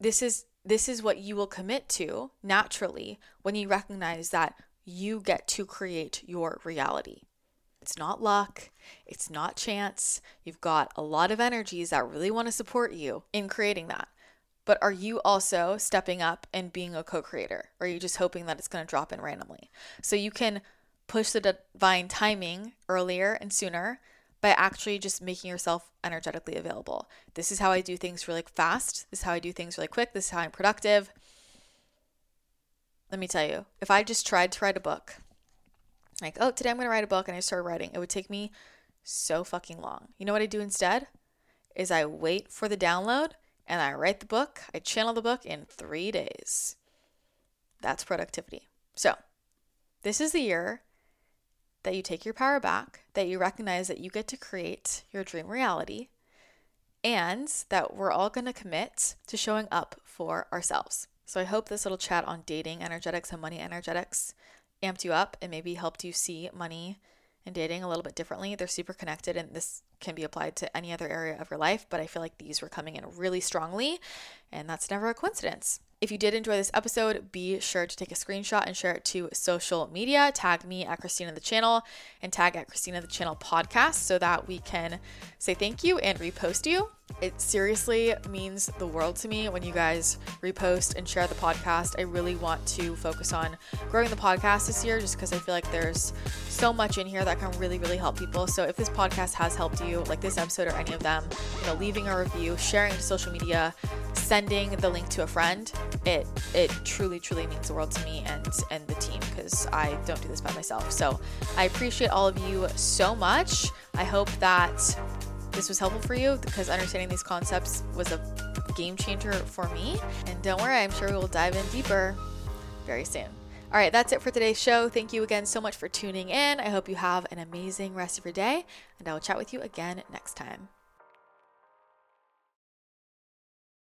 [0.00, 4.54] this is this is what you will commit to naturally when you recognize that
[4.84, 7.22] you get to create your reality.
[7.88, 8.68] It's not luck,
[9.06, 10.20] it's not chance.
[10.44, 14.08] You've got a lot of energies that really want to support you in creating that.
[14.66, 17.70] But are you also stepping up and being a co creator?
[17.80, 19.70] Or are you just hoping that it's going to drop in randomly?
[20.02, 20.60] So you can
[21.06, 21.40] push the
[21.72, 24.00] divine timing earlier and sooner
[24.42, 27.08] by actually just making yourself energetically available.
[27.32, 29.06] This is how I do things really fast.
[29.10, 30.12] This is how I do things really quick.
[30.12, 31.10] This is how I'm productive.
[33.10, 35.22] Let me tell you, if I just tried to write a book,
[36.20, 38.08] like, oh, today I'm going to write a book and I start writing, it would
[38.08, 38.50] take me
[39.02, 40.08] so fucking long.
[40.18, 41.06] You know what I do instead?
[41.76, 43.32] Is I wait for the download
[43.66, 46.76] and I write the book, I channel the book in three days.
[47.80, 48.66] That's productivity.
[48.94, 49.14] So,
[50.02, 50.82] this is the year
[51.82, 55.22] that you take your power back, that you recognize that you get to create your
[55.22, 56.08] dream reality,
[57.04, 61.06] and that we're all going to commit to showing up for ourselves.
[61.26, 64.34] So, I hope this little chat on dating energetics and money energetics
[64.82, 66.98] amped you up and maybe helped you see money
[67.46, 68.54] and dating a little bit differently.
[68.54, 71.86] They're super connected, and this can be applied to any other area of your life,
[71.88, 73.98] but I feel like these were coming in really strongly,
[74.52, 75.80] and that's never a coincidence.
[76.00, 79.04] If you did enjoy this episode, be sure to take a screenshot and share it
[79.06, 80.30] to social media.
[80.32, 81.82] Tag me at Christina the Channel
[82.22, 85.00] and tag at Christina the Channel podcast so that we can
[85.38, 86.90] say thank you and repost you.
[87.20, 91.96] It seriously means the world to me when you guys repost and share the podcast.
[91.98, 93.56] I really want to focus on
[93.90, 96.12] growing the podcast this year just because I feel like there's
[96.48, 98.46] so much in here that can really, really help people.
[98.46, 101.24] So if this podcast has helped you, like this episode or any of them,
[101.60, 103.74] you know, leaving a review, sharing to social media,
[104.12, 105.72] sending the link to a friend,
[106.04, 109.98] it it truly, truly means the world to me and and the team because I
[110.06, 110.92] don't do this by myself.
[110.92, 111.18] So
[111.56, 113.68] I appreciate all of you so much.
[113.94, 114.96] I hope that
[115.52, 118.20] this was helpful for you because understanding these concepts was a
[118.76, 119.98] game changer for me.
[120.26, 122.16] And don't worry, I'm sure we will dive in deeper
[122.86, 123.26] very soon.
[123.70, 124.88] All right, that's it for today's show.
[124.88, 126.58] Thank you again so much for tuning in.
[126.58, 128.64] I hope you have an amazing rest of your day,
[128.98, 130.68] and I will chat with you again next time.